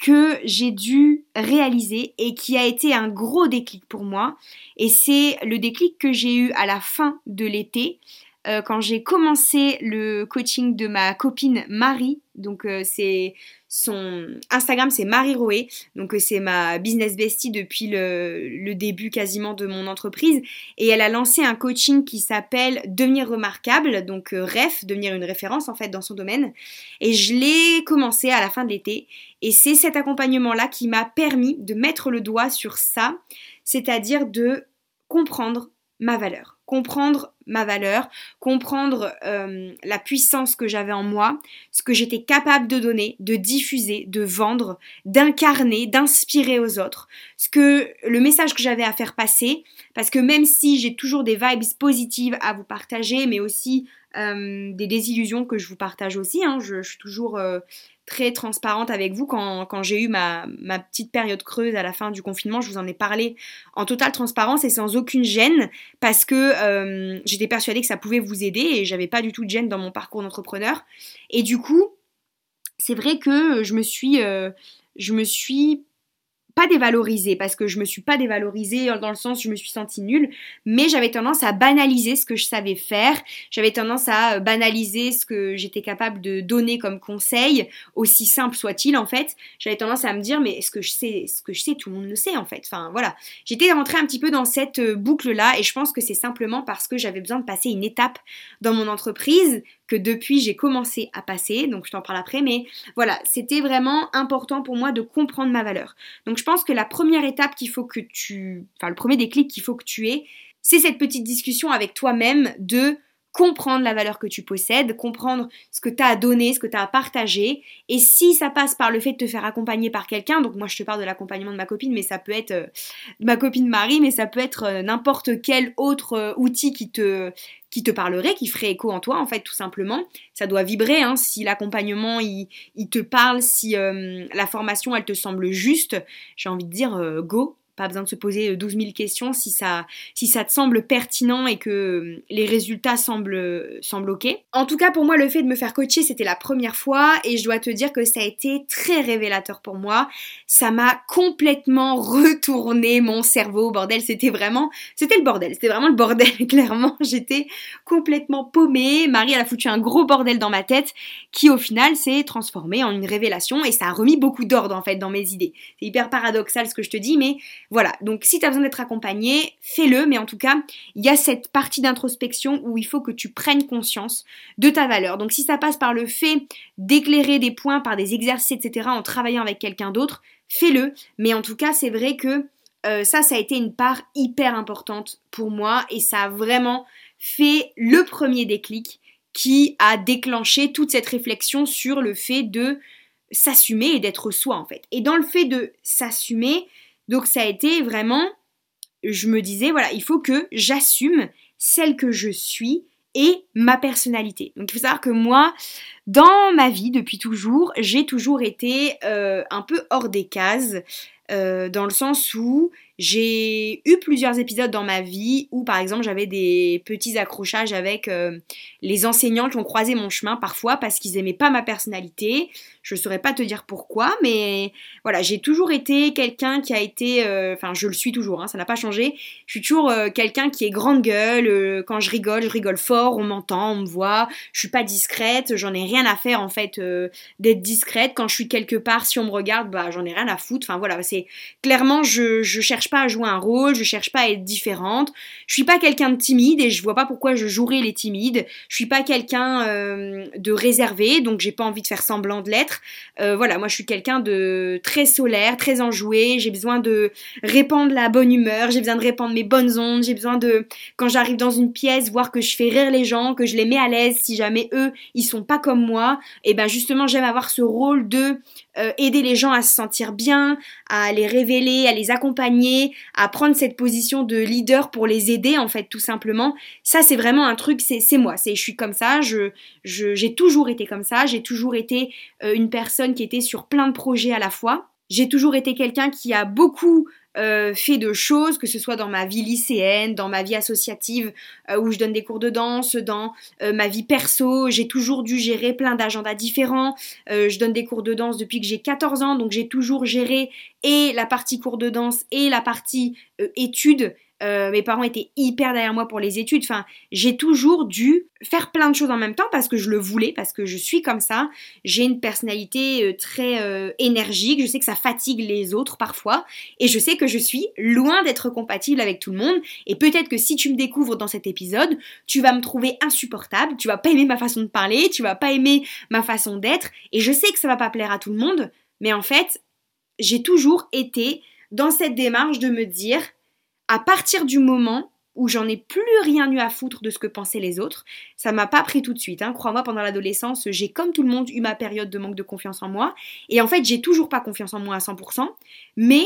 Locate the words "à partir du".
333.90-334.60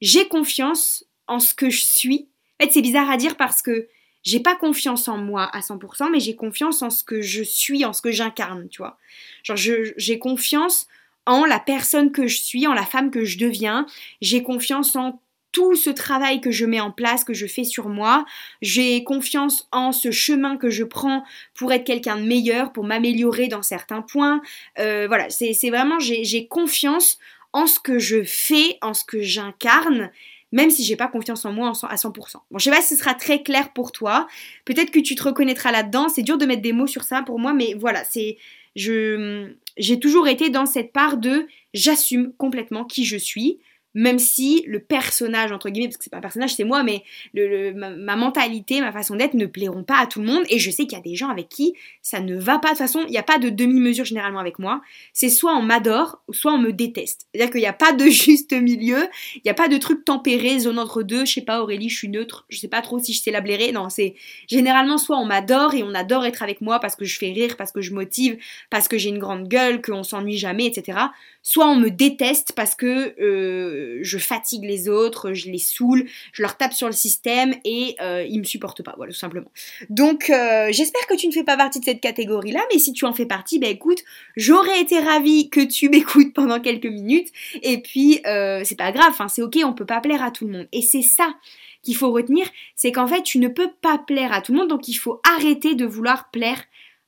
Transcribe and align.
j'ai 0.00 0.28
confiance 0.28 1.04
en 1.26 1.40
ce 1.40 1.52
que 1.52 1.68
je 1.68 1.82
suis. 1.82 2.28
En 2.60 2.64
fait, 2.64 2.72
c'est 2.72 2.82
bizarre 2.82 3.10
à 3.10 3.16
dire 3.16 3.36
parce 3.36 3.60
que 3.60 3.88
j'ai 4.22 4.40
pas 4.40 4.54
confiance 4.54 5.08
en 5.08 5.18
moi 5.18 5.44
à 5.52 5.60
100%, 5.60 6.10
mais 6.12 6.20
j'ai 6.20 6.36
confiance 6.36 6.80
en 6.82 6.90
ce 6.90 7.02
que 7.02 7.22
je 7.22 7.42
suis, 7.42 7.84
en 7.84 7.92
ce 7.92 8.02
que 8.02 8.12
j'incarne, 8.12 8.68
tu 8.68 8.82
vois. 8.82 8.98
Genre, 9.42 9.56
j'ai 9.56 10.18
confiance 10.20 10.86
en 11.26 11.44
la 11.44 11.58
personne 11.58 12.12
que 12.12 12.28
je 12.28 12.40
suis, 12.40 12.68
en 12.68 12.72
la 12.72 12.86
femme 12.86 13.10
que 13.10 13.24
je 13.24 13.36
deviens. 13.38 13.86
J'ai 14.20 14.44
confiance 14.44 14.94
en 14.94 15.20
tout 15.52 15.74
ce 15.74 15.90
travail 15.90 16.40
que 16.40 16.50
je 16.50 16.64
mets 16.64 16.80
en 16.80 16.90
place, 16.90 17.24
que 17.24 17.34
je 17.34 17.46
fais 17.46 17.64
sur 17.64 17.88
moi. 17.88 18.24
J'ai 18.62 19.04
confiance 19.04 19.68
en 19.72 19.92
ce 19.92 20.10
chemin 20.10 20.56
que 20.56 20.70
je 20.70 20.84
prends 20.84 21.24
pour 21.54 21.72
être 21.72 21.84
quelqu'un 21.84 22.16
de 22.16 22.22
meilleur, 22.22 22.72
pour 22.72 22.84
m'améliorer 22.84 23.48
dans 23.48 23.62
certains 23.62 24.02
points. 24.02 24.40
Euh, 24.78 25.06
voilà, 25.08 25.28
c'est 25.30 25.70
vraiment, 25.70 25.98
j'ai 25.98 26.46
confiance 26.46 27.18
en 27.52 27.66
ce 27.66 27.80
que 27.80 27.98
je 27.98 28.22
fais, 28.22 28.78
en 28.80 28.94
ce 28.94 29.04
que 29.04 29.20
j'incarne 29.20 30.10
même 30.52 30.70
si 30.70 30.82
j'ai 30.82 30.96
pas 30.96 31.08
confiance 31.08 31.44
en 31.44 31.52
moi 31.52 31.68
à 31.68 31.94
100%. 31.94 32.12
Bon, 32.50 32.58
je 32.58 32.64
sais 32.64 32.70
pas 32.70 32.82
si 32.82 32.96
ce 32.96 33.00
sera 33.00 33.14
très 33.14 33.42
clair 33.42 33.72
pour 33.72 33.92
toi. 33.92 34.26
Peut-être 34.64 34.90
que 34.90 34.98
tu 34.98 35.14
te 35.14 35.22
reconnaîtras 35.22 35.70
là-dedans. 35.70 36.08
C'est 36.08 36.22
dur 36.22 36.38
de 36.38 36.46
mettre 36.46 36.62
des 36.62 36.72
mots 36.72 36.86
sur 36.86 37.04
ça 37.04 37.22
pour 37.22 37.38
moi, 37.38 37.52
mais 37.52 37.74
voilà, 37.78 38.04
c'est 38.04 38.36
je 38.76 39.52
j'ai 39.76 39.98
toujours 39.98 40.28
été 40.28 40.50
dans 40.50 40.66
cette 40.66 40.92
part 40.92 41.16
de 41.16 41.46
j'assume 41.74 42.32
complètement 42.36 42.84
qui 42.84 43.04
je 43.04 43.16
suis 43.16 43.58
même 43.94 44.18
si 44.18 44.62
le 44.66 44.80
personnage, 44.80 45.52
entre 45.52 45.68
guillemets, 45.68 45.88
parce 45.88 45.96
que 45.96 46.04
c'est 46.04 46.10
pas 46.10 46.18
un 46.18 46.22
personnage, 46.22 46.54
c'est 46.54 46.64
moi, 46.64 46.82
mais 46.82 47.02
ma, 47.34 48.16
mentalité, 48.16 48.80
ma 48.80 48.92
façon 48.92 49.16
d'être 49.16 49.34
ne 49.34 49.46
plairont 49.46 49.82
pas 49.82 49.98
à 49.98 50.06
tout 50.06 50.20
le 50.20 50.26
monde. 50.26 50.44
Et 50.48 50.58
je 50.58 50.70
sais 50.70 50.84
qu'il 50.84 50.96
y 50.96 51.00
a 51.00 51.02
des 51.02 51.16
gens 51.16 51.28
avec 51.28 51.48
qui 51.48 51.74
ça 52.02 52.20
ne 52.20 52.36
va 52.36 52.58
pas. 52.58 52.68
De 52.68 52.74
toute 52.74 52.78
façon, 52.78 53.04
il 53.06 53.10
n'y 53.10 53.18
a 53.18 53.22
pas 53.22 53.38
de 53.38 53.48
demi-mesure 53.48 54.04
généralement 54.04 54.38
avec 54.38 54.58
moi. 54.58 54.80
C'est 55.12 55.28
soit 55.28 55.56
on 55.56 55.62
m'adore, 55.62 56.22
soit 56.30 56.52
on 56.52 56.58
me 56.58 56.72
déteste. 56.72 57.26
C'est-à-dire 57.32 57.50
qu'il 57.50 57.60
n'y 57.60 57.66
a 57.66 57.72
pas 57.72 57.92
de 57.92 58.04
juste 58.08 58.52
milieu, 58.52 59.08
il 59.34 59.42
n'y 59.44 59.50
a 59.50 59.54
pas 59.54 59.68
de 59.68 59.76
truc 59.76 60.04
tempéré, 60.04 60.58
zone 60.60 60.78
entre 60.78 61.02
deux. 61.02 61.24
Je 61.24 61.32
sais 61.32 61.40
pas, 61.42 61.60
Aurélie, 61.62 61.88
je 61.88 61.96
suis 61.96 62.08
neutre, 62.08 62.46
je 62.48 62.58
sais 62.58 62.68
pas 62.68 62.82
trop 62.82 62.98
si 62.98 63.12
je 63.12 63.22
sais 63.22 63.30
la 63.30 63.40
blairer. 63.40 63.72
Non, 63.72 63.88
c'est 63.88 64.14
généralement 64.48 64.98
soit 64.98 65.18
on 65.18 65.26
m'adore 65.26 65.74
et 65.74 65.82
on 65.82 65.94
adore 65.94 66.26
être 66.26 66.42
avec 66.42 66.60
moi 66.60 66.78
parce 66.78 66.94
que 66.94 67.04
je 67.04 67.18
fais 67.18 67.32
rire, 67.32 67.56
parce 67.56 67.72
que 67.72 67.80
je 67.80 67.92
motive, 67.92 68.38
parce 68.70 68.86
que 68.86 68.98
j'ai 68.98 69.08
une 69.08 69.18
grande 69.18 69.48
gueule, 69.48 69.82
qu'on 69.82 70.02
s'ennuie 70.02 70.38
jamais, 70.38 70.66
etc 70.66 70.98
soit 71.42 71.66
on 71.66 71.76
me 71.76 71.88
déteste 71.88 72.52
parce 72.54 72.74
que 72.74 73.14
euh, 73.20 73.98
je 74.02 74.18
fatigue 74.18 74.64
les 74.64 74.88
autres, 74.88 75.32
je 75.32 75.50
les 75.50 75.58
saoule, 75.58 76.06
je 76.32 76.42
leur 76.42 76.56
tape 76.56 76.72
sur 76.72 76.86
le 76.86 76.92
système 76.92 77.54
et 77.64 77.96
euh, 78.00 78.24
ils 78.28 78.38
me 78.38 78.44
supportent 78.44 78.82
pas, 78.82 78.94
voilà, 78.96 79.12
tout 79.12 79.18
simplement. 79.18 79.50
Donc 79.88 80.30
euh, 80.30 80.68
j'espère 80.70 81.06
que 81.06 81.14
tu 81.14 81.26
ne 81.26 81.32
fais 81.32 81.44
pas 81.44 81.56
partie 81.56 81.80
de 81.80 81.84
cette 81.84 82.00
catégorie-là, 82.00 82.60
mais 82.72 82.78
si 82.78 82.92
tu 82.92 83.04
en 83.04 83.12
fais 83.12 83.26
partie, 83.26 83.58
bah 83.58 83.68
écoute, 83.68 84.02
j'aurais 84.36 84.80
été 84.80 84.98
ravie 84.98 85.50
que 85.50 85.60
tu 85.60 85.88
m'écoutes 85.90 86.34
pendant 86.34 86.60
quelques 86.60 86.86
minutes, 86.86 87.28
et 87.62 87.78
puis 87.78 88.20
c'est 88.64 88.78
pas 88.78 88.92
grave, 88.92 89.14
hein, 89.18 89.28
c'est 89.28 89.42
ok, 89.42 89.58
on 89.64 89.72
peut 89.72 89.86
pas 89.86 90.00
plaire 90.00 90.22
à 90.22 90.30
tout 90.30 90.46
le 90.46 90.52
monde. 90.52 90.68
Et 90.72 90.82
c'est 90.82 91.02
ça 91.02 91.34
qu'il 91.82 91.96
faut 91.96 92.10
retenir, 92.12 92.46
c'est 92.76 92.92
qu'en 92.92 93.06
fait 93.06 93.22
tu 93.22 93.38
ne 93.38 93.48
peux 93.48 93.70
pas 93.80 93.98
plaire 93.98 94.32
à 94.32 94.42
tout 94.42 94.52
le 94.52 94.58
monde, 94.58 94.68
donc 94.68 94.88
il 94.88 94.94
faut 94.94 95.20
arrêter 95.36 95.74
de 95.74 95.86
vouloir 95.86 96.30
plaire 96.30 96.62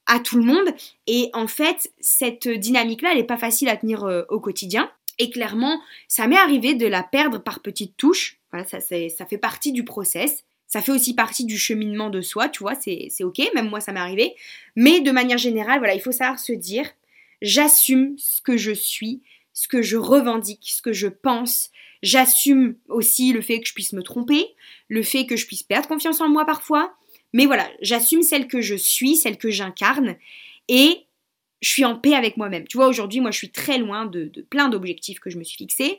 à 0.07 0.19
tout 0.19 0.37
le 0.37 0.45
monde. 0.45 0.75
Et 1.07 1.31
en 1.33 1.47
fait, 1.47 1.93
cette 2.01 2.49
dynamique-là, 2.49 3.11
elle 3.13 3.19
n'est 3.19 3.25
pas 3.25 3.37
facile 3.37 3.69
à 3.69 3.77
tenir 3.77 4.05
euh, 4.05 4.23
au 4.29 4.41
quotidien. 4.41 4.91
Et 5.19 5.31
clairement, 5.31 5.81
ça 6.09 6.27
m'est 6.27 6.37
arrivé 6.37 6.75
de 6.75 6.87
la 6.87 7.03
perdre 7.03 7.39
par 7.39 7.61
petites 7.61 7.97
touches. 7.97 8.39
Voilà, 8.51 8.67
ça, 8.67 8.81
ça 8.81 9.27
fait 9.27 9.39
partie 9.39 9.73
du 9.73 9.85
process. 9.85 10.45
Ça 10.73 10.81
fait 10.81 10.93
aussi 10.93 11.15
partie 11.15 11.45
du 11.45 11.59
cheminement 11.59 12.09
de 12.09 12.23
soi, 12.23 12.49
tu 12.49 12.63
vois, 12.63 12.75
c'est 12.75 13.13
ok, 13.21 13.43
même 13.55 13.69
moi 13.69 13.81
ça 13.81 13.93
m'est 13.93 14.01
arrivé. 14.01 14.35
Mais 14.75 15.03
de 15.03 15.11
manière 15.11 15.37
générale, 15.37 15.81
voilà, 15.81 15.95
il 15.95 16.01
faut 16.01 16.13
savoir 16.13 16.39
se 16.39 16.55
dire, 16.55 16.89
j'assume 17.43 18.15
ce 18.17 18.41
que 18.41 18.57
je 18.57 18.73
suis, 18.73 19.21
ce 19.53 19.69
que 19.69 19.83
je 19.83 19.99
revendique, 19.99 20.73
ce 20.75 20.81
que 20.81 20.95
je 20.95 21.09
pense. 21.09 21.71
J'assume 22.03 22.77
aussi 22.89 23.35
le 23.35 23.43
fait 23.43 23.61
que 23.61 23.69
je 23.69 23.75
puisse 23.75 23.93
me 23.93 24.03
tromper, 24.03 24.47
le 24.89 25.03
fait 25.03 25.27
que 25.27 25.37
je 25.37 25.47
puisse 25.47 25.63
perdre 25.63 25.89
confiance 25.89 26.23
en 26.23 26.31
moi 26.31 26.47
parfois, 26.47 26.95
mais 27.33 27.47
voilà, 27.47 27.69
j'assume 27.81 28.23
celle 28.23 28.47
que 28.47 28.61
je 28.61 28.75
suis, 28.75 29.17
celle 29.17 29.39
que 29.39 29.51
j'incarne, 29.51 30.17
et 30.69 31.07
je 31.61 31.69
suis 31.69 31.85
en 31.85 31.97
paix 31.97 32.15
avec 32.15 32.37
moi-même. 32.37 32.67
Tu 32.67 32.77
vois, 32.77 32.89
aujourd'hui, 32.89 33.21
moi, 33.21 33.31
je 33.31 33.39
suis 33.39 33.51
très 33.51 33.79
loin 33.79 34.05
de, 34.05 34.31
plein 34.51 34.69
d'objectifs 34.69 35.21
que 35.21 35.31
je 35.31 35.39
me 35.39 35.45
suis 35.45 35.57
fixés. 35.57 35.99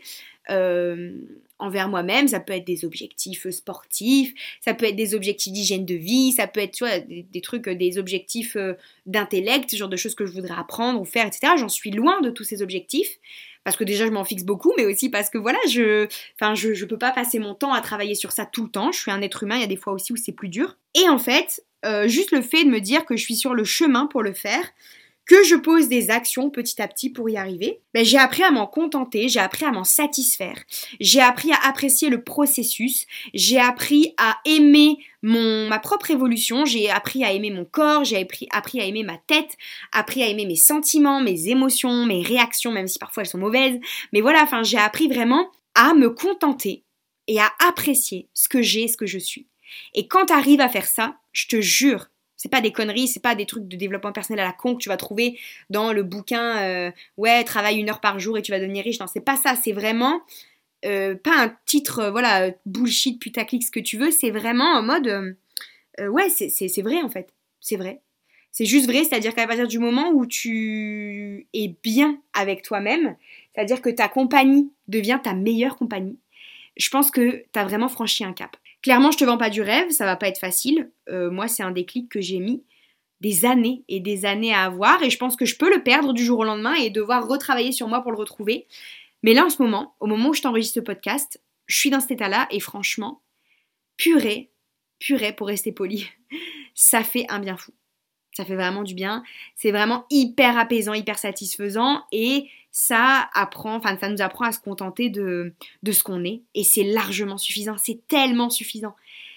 Euh, 0.49 1.13
envers 1.57 1.87
moi-même, 1.87 2.27
ça 2.27 2.41
peut 2.41 2.51
être 2.51 2.65
des 2.67 2.83
objectifs 2.83 3.49
sportifs, 3.49 4.33
ça 4.59 4.73
peut 4.73 4.85
être 4.85 4.97
des 4.97 5.15
objectifs 5.15 5.53
d'hygiène 5.53 5.85
de 5.85 5.95
vie, 5.95 6.33
ça 6.33 6.47
peut 6.47 6.59
être 6.59 6.83
des, 7.07 7.41
trucs, 7.41 7.69
des 7.69 7.97
objectifs 7.97 8.57
euh, 8.57 8.73
d'intellect, 9.05 9.73
genre 9.73 9.87
de 9.87 9.95
choses 9.95 10.15
que 10.15 10.25
je 10.25 10.33
voudrais 10.33 10.55
apprendre 10.57 10.99
ou 10.99 11.05
faire, 11.05 11.25
etc. 11.25 11.53
J'en 11.57 11.69
suis 11.69 11.91
loin 11.91 12.19
de 12.19 12.29
tous 12.29 12.43
ces 12.43 12.61
objectifs 12.61 13.17
parce 13.63 13.77
que 13.77 13.83
déjà 13.83 14.05
je 14.05 14.11
m'en 14.11 14.23
fixe 14.23 14.43
beaucoup, 14.43 14.73
mais 14.77 14.85
aussi 14.85 15.09
parce 15.09 15.29
que 15.29 15.37
voilà, 15.37 15.59
je, 15.69 16.07
enfin, 16.39 16.55
je, 16.55 16.85
peux 16.85 16.97
pas 16.97 17.11
passer 17.11 17.39
mon 17.39 17.55
temps 17.55 17.73
à 17.73 17.81
travailler 17.81 18.15
sur 18.15 18.31
ça 18.31 18.45
tout 18.45 18.63
le 18.63 18.69
temps. 18.69 18.91
Je 18.91 18.99
suis 18.99 19.11
un 19.11 19.21
être 19.21 19.43
humain, 19.43 19.55
il 19.55 19.61
y 19.61 19.65
a 19.65 19.67
des 19.67 19.77
fois 19.77 19.93
aussi 19.93 20.13
où 20.13 20.15
c'est 20.15 20.31
plus 20.31 20.49
dur. 20.49 20.77
Et 20.95 21.07
en 21.09 21.17
fait, 21.17 21.63
euh, 21.85 22.07
juste 22.07 22.31
le 22.31 22.41
fait 22.41 22.63
de 22.63 22.69
me 22.69 22.79
dire 22.79 23.05
que 23.05 23.15
je 23.15 23.23
suis 23.23 23.35
sur 23.35 23.53
le 23.53 23.63
chemin 23.63 24.07
pour 24.07 24.23
le 24.23 24.33
faire, 24.33 24.63
que 25.25 25.43
je 25.43 25.55
pose 25.55 25.87
des 25.87 26.09
actions 26.09 26.49
petit 26.49 26.81
à 26.81 26.87
petit 26.87 27.09
pour 27.09 27.29
y 27.29 27.37
arriver, 27.37 27.79
ben, 27.93 28.03
j'ai 28.03 28.17
appris 28.17 28.43
à 28.43 28.51
m'en 28.51 28.67
contenter, 28.67 29.29
j'ai 29.29 29.39
appris 29.39 29.65
à 29.65 29.71
m'en 29.71 29.83
satisfaire, 29.83 30.61
j'ai 30.99 31.21
appris 31.21 31.51
à 31.51 31.67
apprécier 31.67 32.09
le 32.09 32.23
processus, 32.23 33.05
j'ai 33.33 33.59
appris 33.59 34.13
à 34.17 34.37
aimer 34.45 34.97
mon, 35.21 35.67
ma 35.67 35.79
propre 35.79 36.11
évolution, 36.11 36.65
j'ai 36.65 36.89
appris 36.89 37.23
à 37.23 37.31
aimer 37.31 37.51
mon 37.51 37.65
corps, 37.65 38.03
j'ai 38.03 38.21
appris, 38.21 38.47
appris 38.51 38.81
à 38.81 38.85
aimer 38.85 39.03
ma 39.03 39.17
tête, 39.17 39.57
appris 39.91 40.23
à 40.23 40.27
aimer 40.27 40.45
mes 40.45 40.57
sentiments, 40.57 41.21
mes 41.21 41.47
émotions, 41.47 42.05
mes 42.05 42.21
réactions, 42.21 42.71
même 42.71 42.87
si 42.87 42.99
parfois 42.99 43.23
elles 43.23 43.29
sont 43.29 43.37
mauvaises, 43.37 43.79
mais 44.11 44.21
voilà, 44.21 44.43
enfin 44.43 44.63
j'ai 44.63 44.77
appris 44.77 45.07
vraiment 45.07 45.49
à 45.75 45.93
me 45.93 46.09
contenter 46.09 46.83
et 47.27 47.39
à 47.39 47.51
apprécier 47.67 48.29
ce 48.33 48.49
que 48.49 48.61
j'ai, 48.61 48.87
ce 48.87 48.97
que 48.97 49.05
je 49.05 49.19
suis. 49.19 49.47
Et 49.93 50.07
quand 50.07 50.27
tu 50.27 50.33
arrives 50.33 50.61
à 50.61 50.69
faire 50.69 50.85
ça, 50.85 51.15
je 51.31 51.47
te 51.47 51.61
jure, 51.61 52.09
c'est 52.43 52.49
pas 52.49 52.59
des 52.59 52.73
conneries, 52.73 53.07
c'est 53.07 53.21
pas 53.21 53.35
des 53.35 53.45
trucs 53.45 53.69
de 53.69 53.77
développement 53.77 54.11
personnel 54.11 54.41
à 54.41 54.47
la 54.47 54.51
con 54.51 54.75
que 54.75 54.81
tu 54.81 54.89
vas 54.89 54.97
trouver 54.97 55.39
dans 55.69 55.93
le 55.93 56.03
bouquin 56.03 56.57
euh, 56.61 56.91
ouais, 57.15 57.41
travaille 57.45 57.79
une 57.79 57.89
heure 57.89 58.01
par 58.01 58.19
jour 58.19 58.37
et 58.37 58.41
tu 58.41 58.51
vas 58.51 58.59
devenir 58.59 58.83
riche. 58.83 58.99
Non, 58.99 59.07
c'est 59.07 59.23
pas 59.23 59.37
ça, 59.37 59.55
c'est 59.55 59.71
vraiment 59.71 60.21
euh, 60.83 61.15
pas 61.15 61.41
un 61.41 61.55
titre 61.65 61.99
euh, 61.99 62.11
voilà 62.11 62.51
bullshit 62.65 63.17
putaclic 63.17 63.63
ce 63.63 63.71
que 63.71 63.79
tu 63.79 63.97
veux, 63.97 64.11
c'est 64.11 64.29
vraiment 64.29 64.65
en 64.65 64.81
mode 64.81 65.37
ouais, 65.97 66.27
c'est 66.27 66.81
vrai 66.81 67.01
en 67.01 67.09
fait. 67.09 67.29
C'est 67.61 67.77
vrai. 67.77 68.01
C'est 68.51 68.65
juste 68.65 68.87
vrai, 68.87 69.05
c'est-à-dire 69.05 69.33
qu'à 69.33 69.47
partir 69.47 69.69
du 69.69 69.79
moment 69.79 70.09
où 70.09 70.25
tu 70.25 71.47
es 71.53 71.73
bien 71.81 72.19
avec 72.33 72.61
toi-même, 72.61 73.15
c'est-à-dire 73.55 73.81
que 73.81 73.89
ta 73.89 74.09
compagnie 74.09 74.69
devient 74.89 75.19
ta 75.23 75.33
meilleure 75.33 75.77
compagnie, 75.77 76.19
je 76.75 76.89
pense 76.89 77.09
que 77.09 77.45
tu 77.53 77.59
as 77.59 77.63
vraiment 77.63 77.87
franchi 77.87 78.25
un 78.25 78.33
cap. 78.33 78.57
Clairement, 78.83 79.11
je 79.11 79.17
te 79.17 79.23
vends 79.23 79.37
pas 79.37 79.49
du 79.49 79.61
rêve, 79.61 79.89
ça 79.91 80.05
va 80.05 80.17
pas 80.17 80.27
être 80.27 80.39
facile. 80.39 80.91
Euh, 81.09 81.31
moi, 81.31 81.47
c'est 81.47 81.63
un 81.63 81.71
déclic 81.71 82.09
que 82.09 82.21
j'ai 82.21 82.39
mis 82.39 82.63
des 83.21 83.45
années 83.45 83.85
et 83.87 84.01
des 84.01 84.25
années 84.25 84.53
à 84.53 84.63
avoir 84.63 85.01
et 85.01 85.09
je 85.09 85.17
pense 85.17 85.37
que 85.37 85.45
je 85.45 85.55
peux 85.57 85.73
le 85.73 85.81
perdre 85.81 86.11
du 86.11 86.25
jour 86.25 86.39
au 86.39 86.43
lendemain 86.43 86.73
et 86.73 86.89
devoir 86.89 87.25
retravailler 87.25 87.71
sur 87.71 87.87
moi 87.87 88.01
pour 88.01 88.11
le 88.11 88.17
retrouver. 88.17 88.67
Mais 89.23 89.33
là, 89.33 89.45
en 89.45 89.49
ce 89.49 89.61
moment, 89.61 89.95
au 90.01 90.07
moment 90.07 90.29
où 90.29 90.33
je 90.33 90.41
t'enregistre 90.41 90.75
ce 90.75 90.79
podcast, 90.81 91.41
je 91.65 91.77
suis 91.77 91.89
dans 91.89 92.01
cet 92.01 92.11
état-là 92.11 92.47
et 92.51 92.59
franchement, 92.59 93.21
purée, 93.95 94.51
purée 94.99 95.31
pour 95.31 95.47
rester 95.47 95.71
poli, 95.71 96.09
ça 96.75 97.05
fait 97.05 97.25
un 97.29 97.39
bien 97.39 97.55
fou. 97.55 97.71
Ça 98.35 98.43
fait 98.43 98.55
vraiment 98.55 98.83
du 98.83 98.95
bien. 98.95 99.23
C'est 99.55 99.71
vraiment 99.71 100.05
hyper 100.09 100.57
apaisant, 100.57 100.93
hyper 100.93 101.17
satisfaisant 101.17 102.03
et 102.11 102.49
ça 102.73 103.29
apprend, 103.35 103.75
enfin 103.75 103.95
ça 103.99 104.09
nous 104.09 104.21
apprend 104.21 104.45
à 104.45 104.51
se 104.51 104.59
contenter 104.59 105.09
de, 105.09 105.53
de 105.83 105.91
ce 105.91 106.03
qu'on 106.03 106.25
est 106.25 106.41
et 106.55 106.63
c'est 106.63 106.83
largement 106.83 107.37
suffisant, 107.37 107.75
c'est 107.77 108.05
tellement 108.07 108.49
suffisant. 108.49 108.95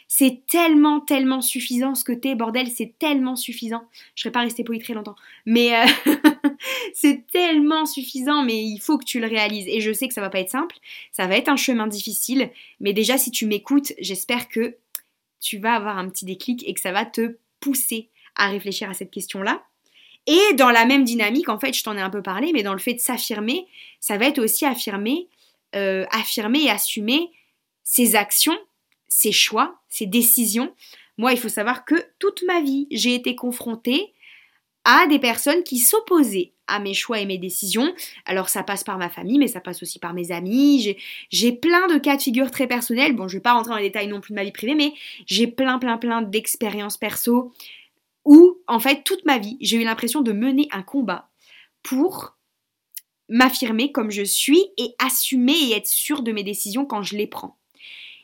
C'est 0.08 0.46
tellement, 0.46 1.00
tellement 1.00 1.40
suffisant 1.42 1.96
ce 1.96 2.04
que 2.04 2.12
t'es, 2.12 2.36
bordel, 2.36 2.68
c'est 2.70 2.94
tellement 2.98 3.34
suffisant. 3.34 3.88
Je 4.14 4.22
serais 4.22 4.30
pas 4.30 4.42
restée 4.42 4.62
poli 4.62 4.78
très 4.78 4.94
longtemps. 4.94 5.16
Mais 5.46 5.74
euh, 5.74 5.84
c'est 6.94 7.26
tellement 7.26 7.86
suffisant, 7.86 8.44
mais 8.44 8.62
il 8.62 8.78
faut 8.78 8.98
que 8.98 9.04
tu 9.04 9.18
le 9.18 9.26
réalises. 9.26 9.66
Et 9.66 9.80
je 9.80 9.92
sais 9.92 10.06
que 10.06 10.14
ça 10.14 10.20
va 10.20 10.30
pas 10.30 10.38
être 10.38 10.50
simple, 10.50 10.76
ça 11.10 11.26
va 11.26 11.36
être 11.36 11.48
un 11.48 11.56
chemin 11.56 11.88
difficile. 11.88 12.50
Mais 12.78 12.92
déjà, 12.92 13.18
si 13.18 13.32
tu 13.32 13.46
m'écoutes, 13.46 13.92
j'espère 13.98 14.48
que 14.48 14.76
tu 15.40 15.58
vas 15.58 15.74
avoir 15.74 15.98
un 15.98 16.08
petit 16.08 16.24
déclic 16.24 16.66
et 16.68 16.72
que 16.72 16.80
ça 16.80 16.92
va 16.92 17.04
te 17.04 17.36
pousser 17.58 18.08
à 18.36 18.48
réfléchir 18.48 18.88
à 18.88 18.94
cette 18.94 19.10
question-là. 19.10 19.64
Et 20.26 20.54
dans 20.54 20.70
la 20.70 20.86
même 20.86 21.04
dynamique, 21.04 21.48
en 21.48 21.58
fait, 21.58 21.72
je 21.72 21.82
t'en 21.84 21.96
ai 21.96 22.00
un 22.00 22.10
peu 22.10 22.22
parlé, 22.22 22.52
mais 22.52 22.62
dans 22.62 22.72
le 22.72 22.78
fait 22.78 22.94
de 22.94 23.00
s'affirmer, 23.00 23.66
ça 24.00 24.18
va 24.18 24.26
être 24.26 24.40
aussi 24.40 24.64
affirmer, 24.64 25.28
euh, 25.74 26.04
affirmer 26.10 26.64
et 26.64 26.70
assumer 26.70 27.30
ses 27.84 28.16
actions, 28.16 28.58
ses 29.08 29.32
choix, 29.32 29.76
ses 29.88 30.06
décisions. 30.06 30.74
Moi, 31.16 31.32
il 31.32 31.38
faut 31.38 31.48
savoir 31.48 31.84
que 31.84 31.94
toute 32.18 32.42
ma 32.46 32.60
vie, 32.60 32.88
j'ai 32.90 33.14
été 33.14 33.36
confrontée 33.36 34.12
à 34.84 35.06
des 35.06 35.18
personnes 35.18 35.62
qui 35.62 35.78
s'opposaient 35.78 36.52
à 36.68 36.78
mes 36.78 36.94
choix 36.94 37.20
et 37.20 37.26
mes 37.26 37.38
décisions. 37.38 37.92
Alors 38.24 38.48
ça 38.48 38.62
passe 38.62 38.84
par 38.84 38.98
ma 38.98 39.08
famille, 39.08 39.38
mais 39.38 39.48
ça 39.48 39.60
passe 39.60 39.82
aussi 39.82 39.98
par 39.98 40.14
mes 40.14 40.32
amis. 40.32 40.96
J'ai 41.30 41.52
plein 41.52 41.86
de 41.88 41.98
cas 41.98 42.16
de 42.16 42.22
figure 42.22 42.50
très 42.50 42.66
personnels. 42.66 43.14
Bon, 43.14 43.28
je 43.28 43.36
vais 43.36 43.42
pas 43.42 43.52
rentrer 43.52 43.70
dans 43.70 43.76
les 43.78 43.84
détails 43.84 44.08
non 44.08 44.20
plus 44.20 44.32
de 44.32 44.36
ma 44.36 44.44
vie 44.44 44.52
privée, 44.52 44.74
mais 44.74 44.92
j'ai 45.26 45.46
plein, 45.46 45.78
plein, 45.78 45.98
plein 45.98 46.22
d'expériences 46.22 46.96
perso 46.96 47.52
où, 48.26 48.58
en 48.66 48.80
fait, 48.80 49.04
toute 49.04 49.24
ma 49.24 49.38
vie, 49.38 49.56
j'ai 49.60 49.76
eu 49.76 49.84
l'impression 49.84 50.20
de 50.20 50.32
mener 50.32 50.68
un 50.72 50.82
combat 50.82 51.30
pour 51.82 52.36
m'affirmer 53.28 53.92
comme 53.92 54.10
je 54.10 54.22
suis 54.22 54.62
et 54.76 54.94
assumer 54.98 55.54
et 55.54 55.72
être 55.72 55.86
sûre 55.86 56.22
de 56.22 56.32
mes 56.32 56.44
décisions 56.44 56.84
quand 56.84 57.02
je 57.02 57.16
les 57.16 57.26
prends. 57.26 57.56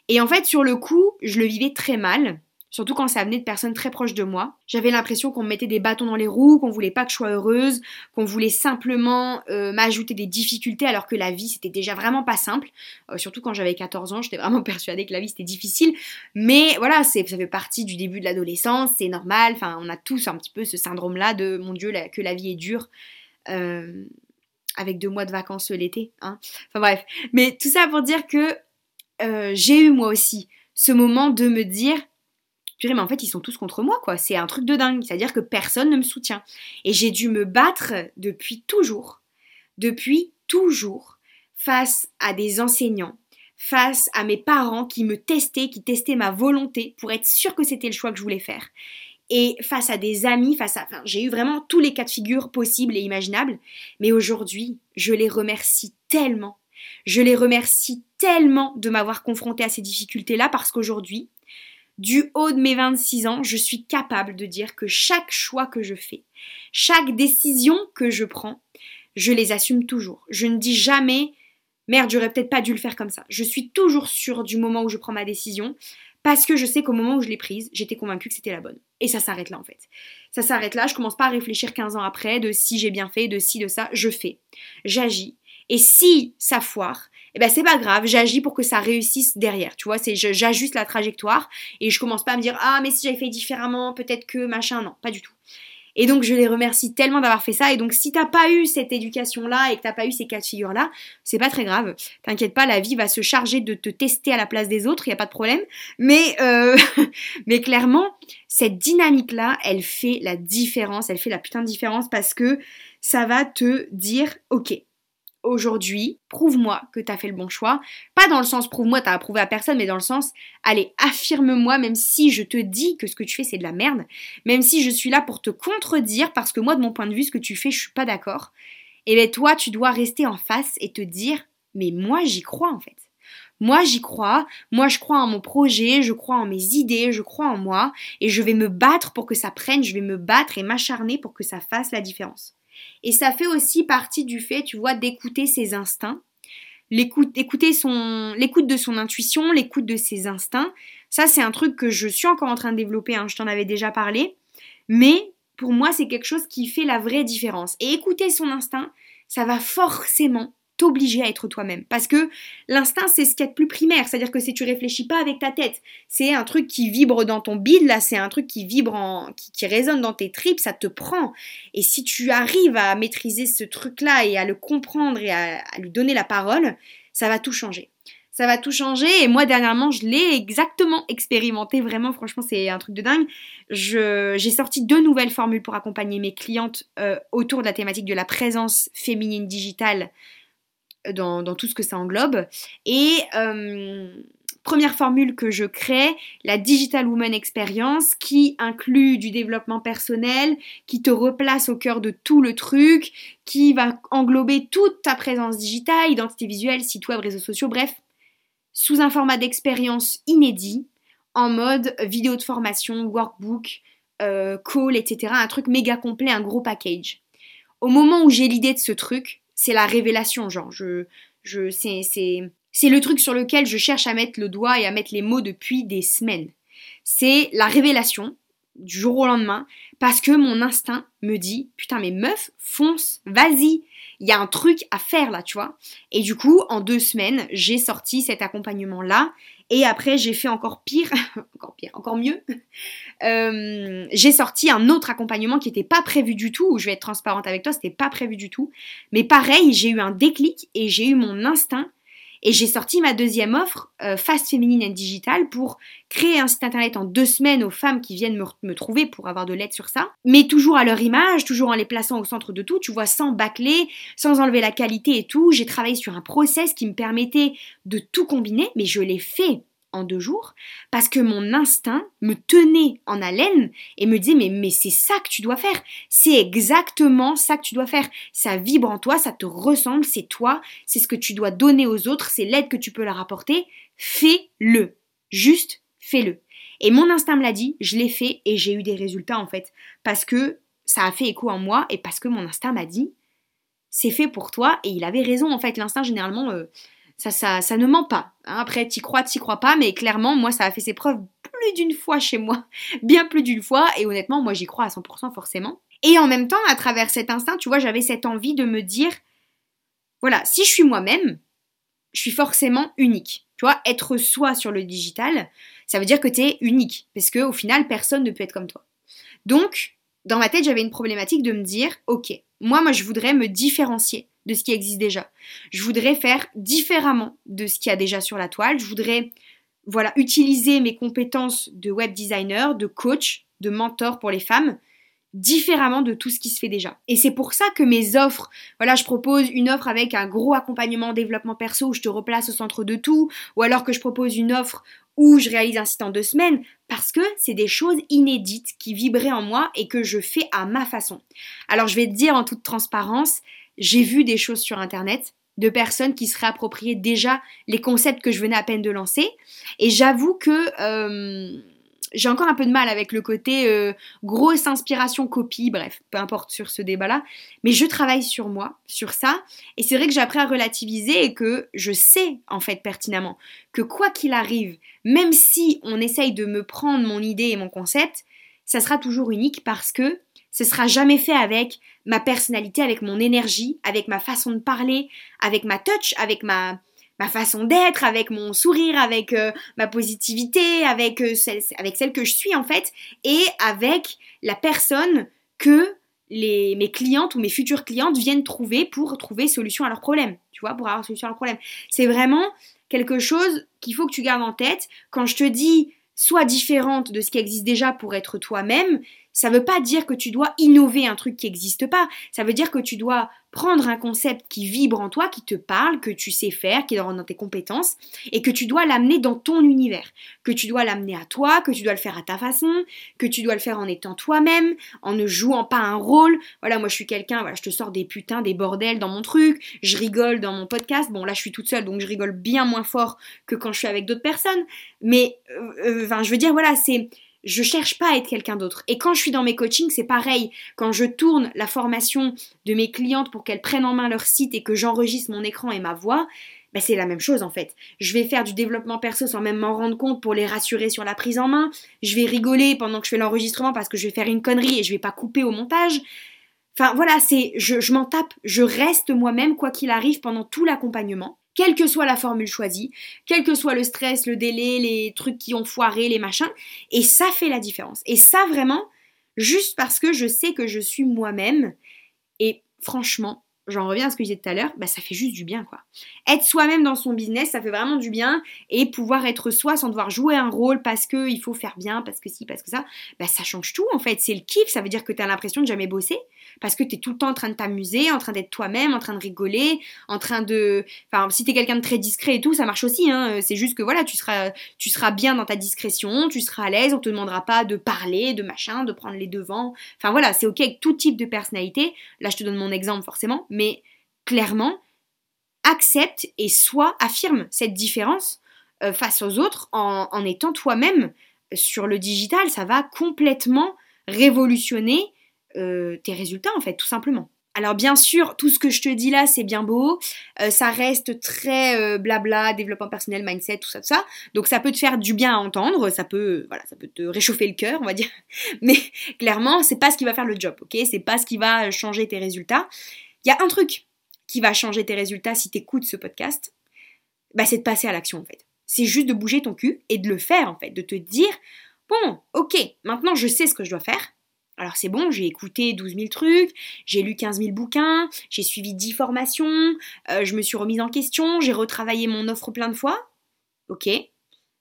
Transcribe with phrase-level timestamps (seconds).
[0.09, 2.41] Et en fait, sur le coup, je le vivais très mal
[2.73, 4.57] surtout quand ça venait de personnes très proches de moi.
[4.67, 7.17] J'avais l'impression qu'on me mettait des bâtons dans les roues, qu'on voulait pas que je
[7.17, 7.83] sois heureuse,
[8.15, 12.37] qu'on voulait simplement euh, m'ajouter des difficultés alors que la vie c'était déjà vraiment pas
[12.37, 12.71] simple.
[13.11, 15.95] Euh, surtout quand j'avais 14 ans, j'étais vraiment persuadée que la vie c'était difficile.
[16.35, 19.55] Mais voilà, ça fait partie du début de l'adolescence, c'est normal.
[19.63, 22.57] On a tous un petit peu ce syndrome-là de mon Dieu, que la vie est
[22.57, 22.89] dure.
[23.49, 24.05] Euh,
[24.79, 26.13] avec deux mois de vacances l'été.
[26.23, 26.39] Hein.
[26.69, 27.05] Enfin bref.
[27.35, 28.57] Mais tout ça pour dire que
[29.55, 31.99] j'ai eu moi aussi ce moment de me dire
[32.85, 34.17] mais en fait, ils sont tous contre moi, quoi.
[34.17, 35.03] C'est un truc de dingue.
[35.03, 36.43] C'est-à-dire que personne ne me soutient.
[36.85, 39.21] Et j'ai dû me battre depuis toujours,
[39.79, 41.19] depuis toujours,
[41.57, 43.17] face à des enseignants,
[43.57, 47.63] face à mes parents qui me testaient, qui testaient ma volonté pour être sûr que
[47.63, 48.69] c'était le choix que je voulais faire.
[49.31, 50.83] Et face à des amis, face à.
[50.83, 53.59] Enfin, j'ai eu vraiment tous les cas de figure possibles et imaginables.
[54.01, 56.59] Mais aujourd'hui, je les remercie tellement.
[57.07, 61.29] Je les remercie tellement de m'avoir confronté à ces difficultés-là parce qu'aujourd'hui,
[61.99, 65.83] du haut de mes 26 ans, je suis capable de dire que chaque choix que
[65.83, 66.25] je fais,
[66.73, 68.61] chaque décision que je prends,
[69.15, 70.25] je les assume toujours.
[70.31, 71.33] Je ne dis jamais
[71.89, 73.25] merde, j'aurais peut-être pas dû le faire comme ça.
[73.29, 75.77] Je suis toujours sûre du moment où je prends ma décision
[76.23, 78.61] parce que je sais qu'au moment où je l'ai prise, j'étais convaincue que c'était la
[78.61, 78.79] bonne.
[79.01, 79.89] Et ça s'arrête là en fait.
[80.31, 83.09] Ça s'arrête là, je commence pas à réfléchir 15 ans après de si j'ai bien
[83.09, 84.39] fait, de si, de ça, je fais.
[84.85, 85.37] J'agis.
[85.69, 89.75] Et si ça foire, eh ben c'est pas grave, j'agis pour que ça réussisse derrière.
[89.77, 91.49] Tu vois, c'est j'ajuste la trajectoire
[91.81, 94.47] et je commence pas à me dire ah mais si j'avais fait différemment, peut-être que
[94.47, 95.33] machin, non, pas du tout.
[95.95, 97.73] Et donc je les remercie tellement d'avoir fait ça.
[97.73, 100.41] Et donc si t'as pas eu cette éducation-là et que t'as pas eu ces cas
[100.41, 100.91] de figure-là,
[101.25, 101.95] c'est pas très grave.
[102.23, 105.09] T'inquiète pas, la vie va se charger de te tester à la place des autres,
[105.09, 105.61] y a pas de problème.
[105.99, 106.77] Mais euh,
[107.47, 108.07] mais clairement,
[108.49, 112.59] cette dynamique-là, elle fait la différence, elle fait la putain de différence parce que
[113.01, 114.75] ça va te dire ok,
[115.43, 117.81] aujourd'hui, prouve-moi que t'as fait le bon choix.
[118.15, 120.31] Pas dans le sens prouve-moi, t'as approuvé à personne, mais dans le sens,
[120.63, 123.73] allez, affirme-moi, même si je te dis que ce que tu fais c'est de la
[123.73, 124.05] merde,
[124.45, 127.15] même si je suis là pour te contredire, parce que moi, de mon point de
[127.15, 128.53] vue, ce que tu fais, je suis pas d'accord.
[129.07, 131.39] Et eh bien toi, tu dois rester en face et te dire,
[131.75, 132.97] mais moi, j'y crois en fait.
[133.61, 137.23] Moi, j'y crois, moi, je crois en mon projet, je crois en mes idées, je
[137.23, 140.17] crois en moi, et je vais me battre pour que ça prenne, je vais me
[140.17, 142.57] battre et m'acharner pour que ça fasse la différence.
[143.03, 146.21] Et ça fait aussi partie du fait, tu vois, d'écouter ses instincts,
[146.91, 150.73] l'écoute, de son intuition, l'écoute de ses instincts.
[151.11, 153.47] Ça, c'est un truc que je suis encore en train de développer, hein, je t'en
[153.47, 154.37] avais déjà parlé.
[154.89, 157.77] Mais pour moi, c'est quelque chose qui fait la vraie différence.
[157.81, 158.93] Et écouter son instinct,
[159.29, 161.85] ça va forcément t'obliger à être toi-même.
[161.85, 162.29] Parce que
[162.67, 164.09] l'instinct, c'est ce qui est de plus primaire.
[164.09, 167.41] C'est-à-dire que si tu réfléchis pas avec ta tête, c'est un truc qui vibre dans
[167.41, 169.33] ton bide, là, c'est un truc qui vibre en.
[169.37, 171.35] Qui, résonne dans tes tripes, ça te prend.
[171.73, 175.91] Et si tu arrives à maîtriser ce truc-là et à le comprendre et à, lui
[175.91, 176.77] donner la parole,
[177.13, 177.89] ça va tout changer
[178.35, 179.07] ça va tout changer.
[179.23, 181.83] Et moi, dernièrement, je l'ai exactement expérimenté.
[181.83, 183.27] Vraiment, franchement, c'est un truc de dingue.
[183.69, 188.15] J'ai sorti deux nouvelles formules pour accompagner mes clientes euh, autour de la thématique de
[188.15, 190.11] la présence féminine digitale
[191.11, 192.47] dans, tout ce que ça englobe.
[192.87, 194.13] Et euh,
[194.63, 201.03] première formule que je crée, la Digital Woman Experience, qui inclut du développement personnel, qui
[201.03, 203.13] te replace au cœur de tout le truc,
[203.45, 207.95] qui va englober toute ta présence digitale, identité visuelle, site web, réseaux sociaux, bref,
[208.73, 210.87] sous un format d'expérience inédit,
[211.35, 213.81] en mode vidéo de formation, workbook,
[214.21, 215.33] euh, call, etc.
[215.35, 217.23] Un truc méga complet, un gros package.
[217.81, 221.07] Au moment où j'ai l'idée de ce truc, c'est la révélation, genre, je,
[221.45, 225.23] c'est le truc sur lequel je cherche à mettre le doigt et à mettre les
[225.23, 226.51] mots depuis des semaines.
[227.05, 228.37] C'est la révélation
[228.77, 229.67] du jour au lendemain
[229.99, 233.83] parce que mon instinct me dit putain mais meuf fonce vas-y
[234.19, 235.77] il y a un truc à faire là tu vois
[236.11, 239.33] et du coup en deux semaines j'ai sorti cet accompagnement là
[239.75, 241.11] et après, j'ai fait encore pire,
[241.57, 242.43] encore pire, encore mieux.
[243.23, 247.01] Euh, j'ai sorti un autre accompagnement qui n'était pas prévu du tout, je vais être
[247.01, 248.71] transparente avec toi, c'était pas prévu du tout.
[249.13, 251.89] Mais pareil, j'ai eu un déclic et j'ai eu mon instinct
[252.43, 255.79] et j'ai sorti ma deuxième offre, euh, Fast Féminine and Digital, pour
[256.09, 259.29] créer un site internet en deux semaines aux femmes qui viennent me, me trouver pour
[259.29, 260.11] avoir de l'aide sur ça.
[260.25, 263.07] Mais toujours à leur image, toujours en les plaçant au centre de tout, tu vois,
[263.07, 265.53] sans bâcler, sans enlever la qualité et tout.
[265.53, 267.53] J'ai travaillé sur un process qui me permettait
[267.87, 269.63] de tout combiner, mais je l'ai fait.
[270.03, 270.55] Deux jours
[270.91, 275.15] parce que mon instinct me tenait en haleine et me disait mais, mais c'est ça
[275.21, 279.19] que tu dois faire, c'est exactement ça que tu dois faire, ça vibre en toi,
[279.19, 282.69] ça te ressemble, c'est toi, c'est ce que tu dois donner aux autres, c'est l'aide
[282.69, 284.97] que tu peux leur apporter, fais-le,
[285.31, 286.41] juste fais-le.
[286.81, 289.47] Et mon instinct me l'a dit, je l'ai fait et j'ai eu des résultats en
[289.47, 289.73] fait.
[290.03, 293.13] Parce que ça a fait écho en moi et parce que mon instinct m'a dit
[293.89, 296.51] c'est fait pour toi et il avait raison en fait, l'instinct généralement...
[296.51, 296.65] Euh,
[297.31, 298.33] ça, ça, ne ment pas.
[298.45, 298.57] Hein.
[298.59, 301.73] Après, t'y crois, t'y crois pas, mais clairement, moi, ça a fait ses preuves plus
[301.75, 302.67] d'une fois chez moi,
[303.03, 305.81] bien plus d'une fois, et honnêtement, moi, j'y crois à 100% forcément.
[306.03, 308.83] Et en même temps, à travers cet instinct, tu vois, j'avais cette envie de me
[308.83, 309.13] dire,
[310.21, 311.39] voilà, si je suis moi-même,
[312.13, 313.47] je suis forcément unique.
[313.57, 315.49] Tu vois, être soi sur le digital,
[315.87, 318.67] ça veut dire que tu es unique, parce qu'au final, personne ne peut être comme
[318.67, 318.85] toi.
[319.47, 323.35] Donc, dans ma tête, j'avais une problématique de me dire, ok, moi, moi, je voudrais
[323.35, 325.31] me différencier de ce qui existe déjà.
[325.71, 328.79] Je voudrais faire différemment de ce qu'il y a déjà sur la toile.
[328.79, 329.33] Je voudrais
[329.87, 334.79] voilà, utiliser mes compétences de web designer, de coach, de mentor pour les femmes
[335.35, 336.99] différemment de tout ce qui se fait déjà.
[337.09, 340.55] Et c'est pour ça que mes offres, voilà, je propose une offre avec un gros
[340.55, 344.01] accompagnement développement perso où je te replace au centre de tout, ou alors que je
[344.01, 344.85] propose une offre
[345.17, 348.95] où je réalise un site en deux semaines, parce que c'est des choses inédites qui
[348.95, 351.21] vibraient en moi et que je fais à ma façon.
[351.69, 353.41] Alors je vais te dire en toute transparence,
[353.79, 358.31] j'ai vu des choses sur Internet de personnes qui se réappropriaient déjà les concepts que
[358.31, 359.29] je venais à peine de lancer.
[359.79, 361.59] Et j'avoue que euh,
[362.15, 366.19] j'ai encore un peu de mal avec le côté euh, grosse inspiration copie, bref, peu
[366.19, 367.23] importe sur ce débat-là.
[367.65, 369.43] Mais je travaille sur moi, sur ça.
[369.77, 373.39] Et c'est vrai que appris à relativiser et que je sais en fait pertinemment
[373.73, 377.69] que quoi qu'il arrive, même si on essaye de me prendre mon idée et mon
[377.69, 378.25] concept,
[378.65, 380.21] ça sera toujours unique parce que
[380.53, 385.09] ce sera jamais fait avec ma personnalité, avec mon énergie, avec ma façon de parler,
[385.41, 386.81] avec ma touch, avec ma,
[387.19, 392.25] ma façon d'être, avec mon sourire, avec euh, ma positivité, avec, euh, celle, avec que
[392.25, 392.93] je suis en fait,
[393.25, 395.27] et avec la personne
[395.59, 395.95] que
[396.31, 400.37] les, mes clientes ou mes futures clientes viennent trouver pour trouver solution à leurs problèmes,
[400.51, 401.59] tu vois, pour avoir solution à leurs problèmes.
[401.91, 402.45] C'est vraiment
[402.89, 404.89] quelque chose qu'il faut que tu gardes en tête.
[405.11, 409.01] Quand je te dis sois différente de ce qui existe déjà pour être toi-même,
[409.33, 412.09] ça ne veut pas dire que tu dois innover un truc qui n'existe pas.
[412.33, 415.55] Ça veut dire que tu dois prendre un concept qui vibre en toi, qui te
[415.55, 417.97] parle, que tu sais faire, qui est dans tes compétences,
[418.33, 420.11] et que tu dois l'amener dans ton univers,
[420.43, 422.73] que tu dois l'amener à toi, que tu dois le faire à ta façon,
[423.19, 426.39] que tu dois le faire en étant toi-même, en ne jouant pas un rôle.
[426.63, 429.21] Voilà, moi je suis quelqu'un, voilà, je te sors des putains, des bordels dans mon
[429.21, 431.13] truc, je rigole dans mon podcast.
[431.13, 433.79] Bon, là je suis toute seule, donc je rigole bien moins fort que quand je
[433.79, 434.65] suis avec d'autres personnes.
[435.03, 437.11] Mais, euh, euh, enfin, je veux dire, voilà, c'est
[437.45, 438.83] je cherche pas à être quelqu'un d'autre.
[438.89, 440.51] Et quand je suis dans mes coachings, c'est pareil.
[440.77, 442.35] Quand je tourne la formation
[442.67, 445.71] de mes clientes pour qu'elles prennent en main leur site et que j'enregistre mon écran
[445.71, 446.29] et ma voix,
[446.73, 447.75] ben c'est la même chose en fait.
[448.01, 451.05] Je vais faire du développement perso sans même m'en rendre compte pour les rassurer sur
[451.05, 451.71] la prise en main.
[452.03, 454.79] Je vais rigoler pendant que je fais l'enregistrement parce que je vais faire une connerie
[454.79, 456.01] et je vais pas couper au montage.
[456.79, 460.65] Enfin voilà, c'est je, je m'en tape, je reste moi-même quoi qu'il arrive pendant tout
[460.65, 462.91] l'accompagnement quelle que soit la formule choisie,
[463.27, 466.51] quel que soit le stress, le délai, les trucs qui ont foiré, les machins.
[466.91, 468.03] Et ça fait la différence.
[468.07, 468.85] Et ça vraiment,
[469.37, 471.75] juste parce que je sais que je suis moi-même.
[472.39, 475.15] Et franchement, j'en reviens à ce que je disais tout à l'heure, bah ça fait
[475.15, 475.81] juste du bien quoi.
[476.27, 479.89] Être soi-même dans son business, ça fait vraiment du bien et pouvoir être soi sans
[479.89, 482.71] devoir jouer un rôle parce que il faut faire bien, parce que si, parce que
[482.71, 482.85] ça,
[483.21, 484.21] bah ça change tout en fait.
[484.21, 486.19] C'est le kiff, ça veut dire que tu as l'impression de jamais bosser
[486.61, 488.95] parce que tu es tout le temps en train de t'amuser, en train d'être toi-même,
[488.95, 492.37] en train de rigoler, en train de enfin si tu es quelqu'un de très discret
[492.37, 493.41] et tout, ça marche aussi hein.
[493.41, 496.71] c'est juste que voilà, tu seras tu seras bien dans ta discrétion, tu seras à
[496.71, 499.75] l'aise, on te demandera pas de parler, de machin, de prendre les devants.
[499.99, 501.95] Enfin voilà, c'est OK avec tout type de personnalité.
[502.21, 503.83] Là, je te donne mon exemple forcément mais
[504.25, 504.79] clairement,
[505.65, 508.41] accepte et soit affirme cette différence
[508.83, 511.13] euh, face aux autres en, étant toi-même
[511.53, 512.51] sur le digital.
[512.51, 513.77] Ça va complètement
[514.09, 515.13] révolutionner
[515.57, 517.29] euh, tes résultats, en fait, tout simplement.
[517.55, 520.01] Alors bien sûr, tout ce que je te dis là, c'est bien beau,
[520.41, 524.07] euh, ça reste très blabla, développement personnel, mindset, tout ça, tout ça.
[524.33, 527.03] Donc ça peut te faire du bien à entendre, ça peut, voilà, ça peut te
[527.03, 528.09] réchauffer le cœur, on va dire.
[528.63, 528.79] Mais
[529.19, 530.79] clairement, c'est pas ce qui va faire le job, ok?
[530.91, 532.71] C'est pas ce qui va changer tes résultats.
[533.27, 533.87] Il y a un truc
[534.27, 536.55] qui va changer tes résultats si tu écoutes ce podcast,
[537.35, 538.47] bah, c'est de passer à l'action en fait.
[538.67, 541.29] C'est juste de bouger ton cul et de le faire en fait, de te dire
[541.89, 544.15] bon, ok, maintenant je sais ce que je dois faire.
[544.59, 546.53] Alors c'est bon, j'ai écouté 12 000 trucs,
[546.87, 549.75] j'ai lu 15 000 bouquins, j'ai suivi 10 formations,
[550.11, 553.09] euh, je me suis remise en question, j'ai retravaillé mon offre plein de fois.
[553.69, 553.89] Ok.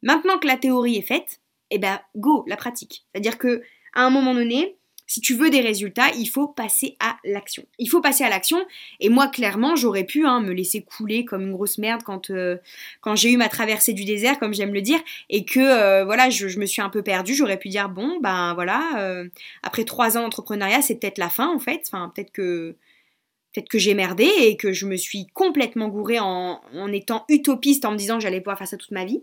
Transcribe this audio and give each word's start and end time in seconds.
Maintenant 0.02 0.40
que 0.40 0.48
la 0.48 0.58
théorie 0.58 0.96
est 0.98 1.02
faite, 1.02 1.42
eh 1.70 1.78
ben 1.78 2.00
go, 2.16 2.44
la 2.48 2.58
pratique. 2.58 3.06
C'est-à-dire 3.12 3.38
que 3.38 3.62
à 3.94 4.06
un 4.06 4.10
moment 4.10 4.34
donné, 4.34 4.78
Si 5.12 5.20
tu 5.20 5.36
veux 5.36 5.50
des 5.50 5.60
résultats, 5.60 6.10
il 6.18 6.28
faut 6.28 6.48
passer 6.48 6.96
à 7.02 7.18
l'action. 7.26 7.66
Il 7.80 7.90
faut 7.90 8.00
passer 8.00 8.24
à 8.24 8.30
l'action. 8.30 8.66
Et 9.02 9.10
moi, 9.10 9.28
clairement, 9.28 9.76
j'aurais 9.76 10.06
pu 10.06 10.26
hein, 10.26 10.40
me 10.40 10.54
laisser 10.54 10.84
couler 10.84 11.26
comme 11.26 11.42
une 11.42 11.52
grosse 11.52 11.80
merde 11.80 12.02
quand, 12.06 12.30
euh, 12.30 12.56
quand 13.02 13.18
j'ai 13.18 13.30
eu 13.30 13.36
ma 13.36 13.50
traversée 13.50 13.92
du 13.92 14.06
désert, 14.06 14.40
comme 14.40 14.54
j'aime 14.54 14.74
le 14.74 14.80
dire, 14.80 15.02
et 15.30 15.44
que 15.44 15.60
euh, 15.60 16.06
voilà, 16.06 16.30
je, 16.30 16.58
me 16.58 16.66
suis 16.66 16.82
un 16.82 16.88
peu 16.88 17.04
perdue. 17.04 17.34
J'aurais 17.36 17.60
pu 17.60 17.68
dire 17.68 17.90
bon, 17.90 18.22
ben 18.22 18.54
voilà, 18.54 19.02
euh, 19.02 19.28
après 19.64 19.84
trois 19.84 20.18
ans 20.18 20.22
d'entrepreneuriat, 20.22 20.82
c'est 20.82 20.96
peut-être 20.96 21.18
la 21.18 21.30
fin 21.30 21.54
en 21.54 21.60
fait. 21.60 21.82
Enfin, 21.88 22.10
peut-être 22.16 22.32
que 22.32 22.78
peut-être 23.54 23.68
que 23.68 23.80
j'ai 23.80 23.96
merdé 23.96 24.30
et 24.40 24.56
que 24.56 24.72
je 24.72 24.86
me 24.86 24.96
suis 24.96 25.28
complètement 25.34 25.90
gourée 25.90 26.20
en, 26.22 26.62
étant 26.94 27.26
utopiste 27.28 27.84
en 27.84 27.92
me 27.92 27.98
disant 27.98 28.16
que 28.16 28.24
j'allais 28.24 28.40
pouvoir 28.40 28.58
faire 28.58 28.68
ça 28.70 28.78
toute 28.78 28.92
ma 28.92 29.04
vie. 29.04 29.22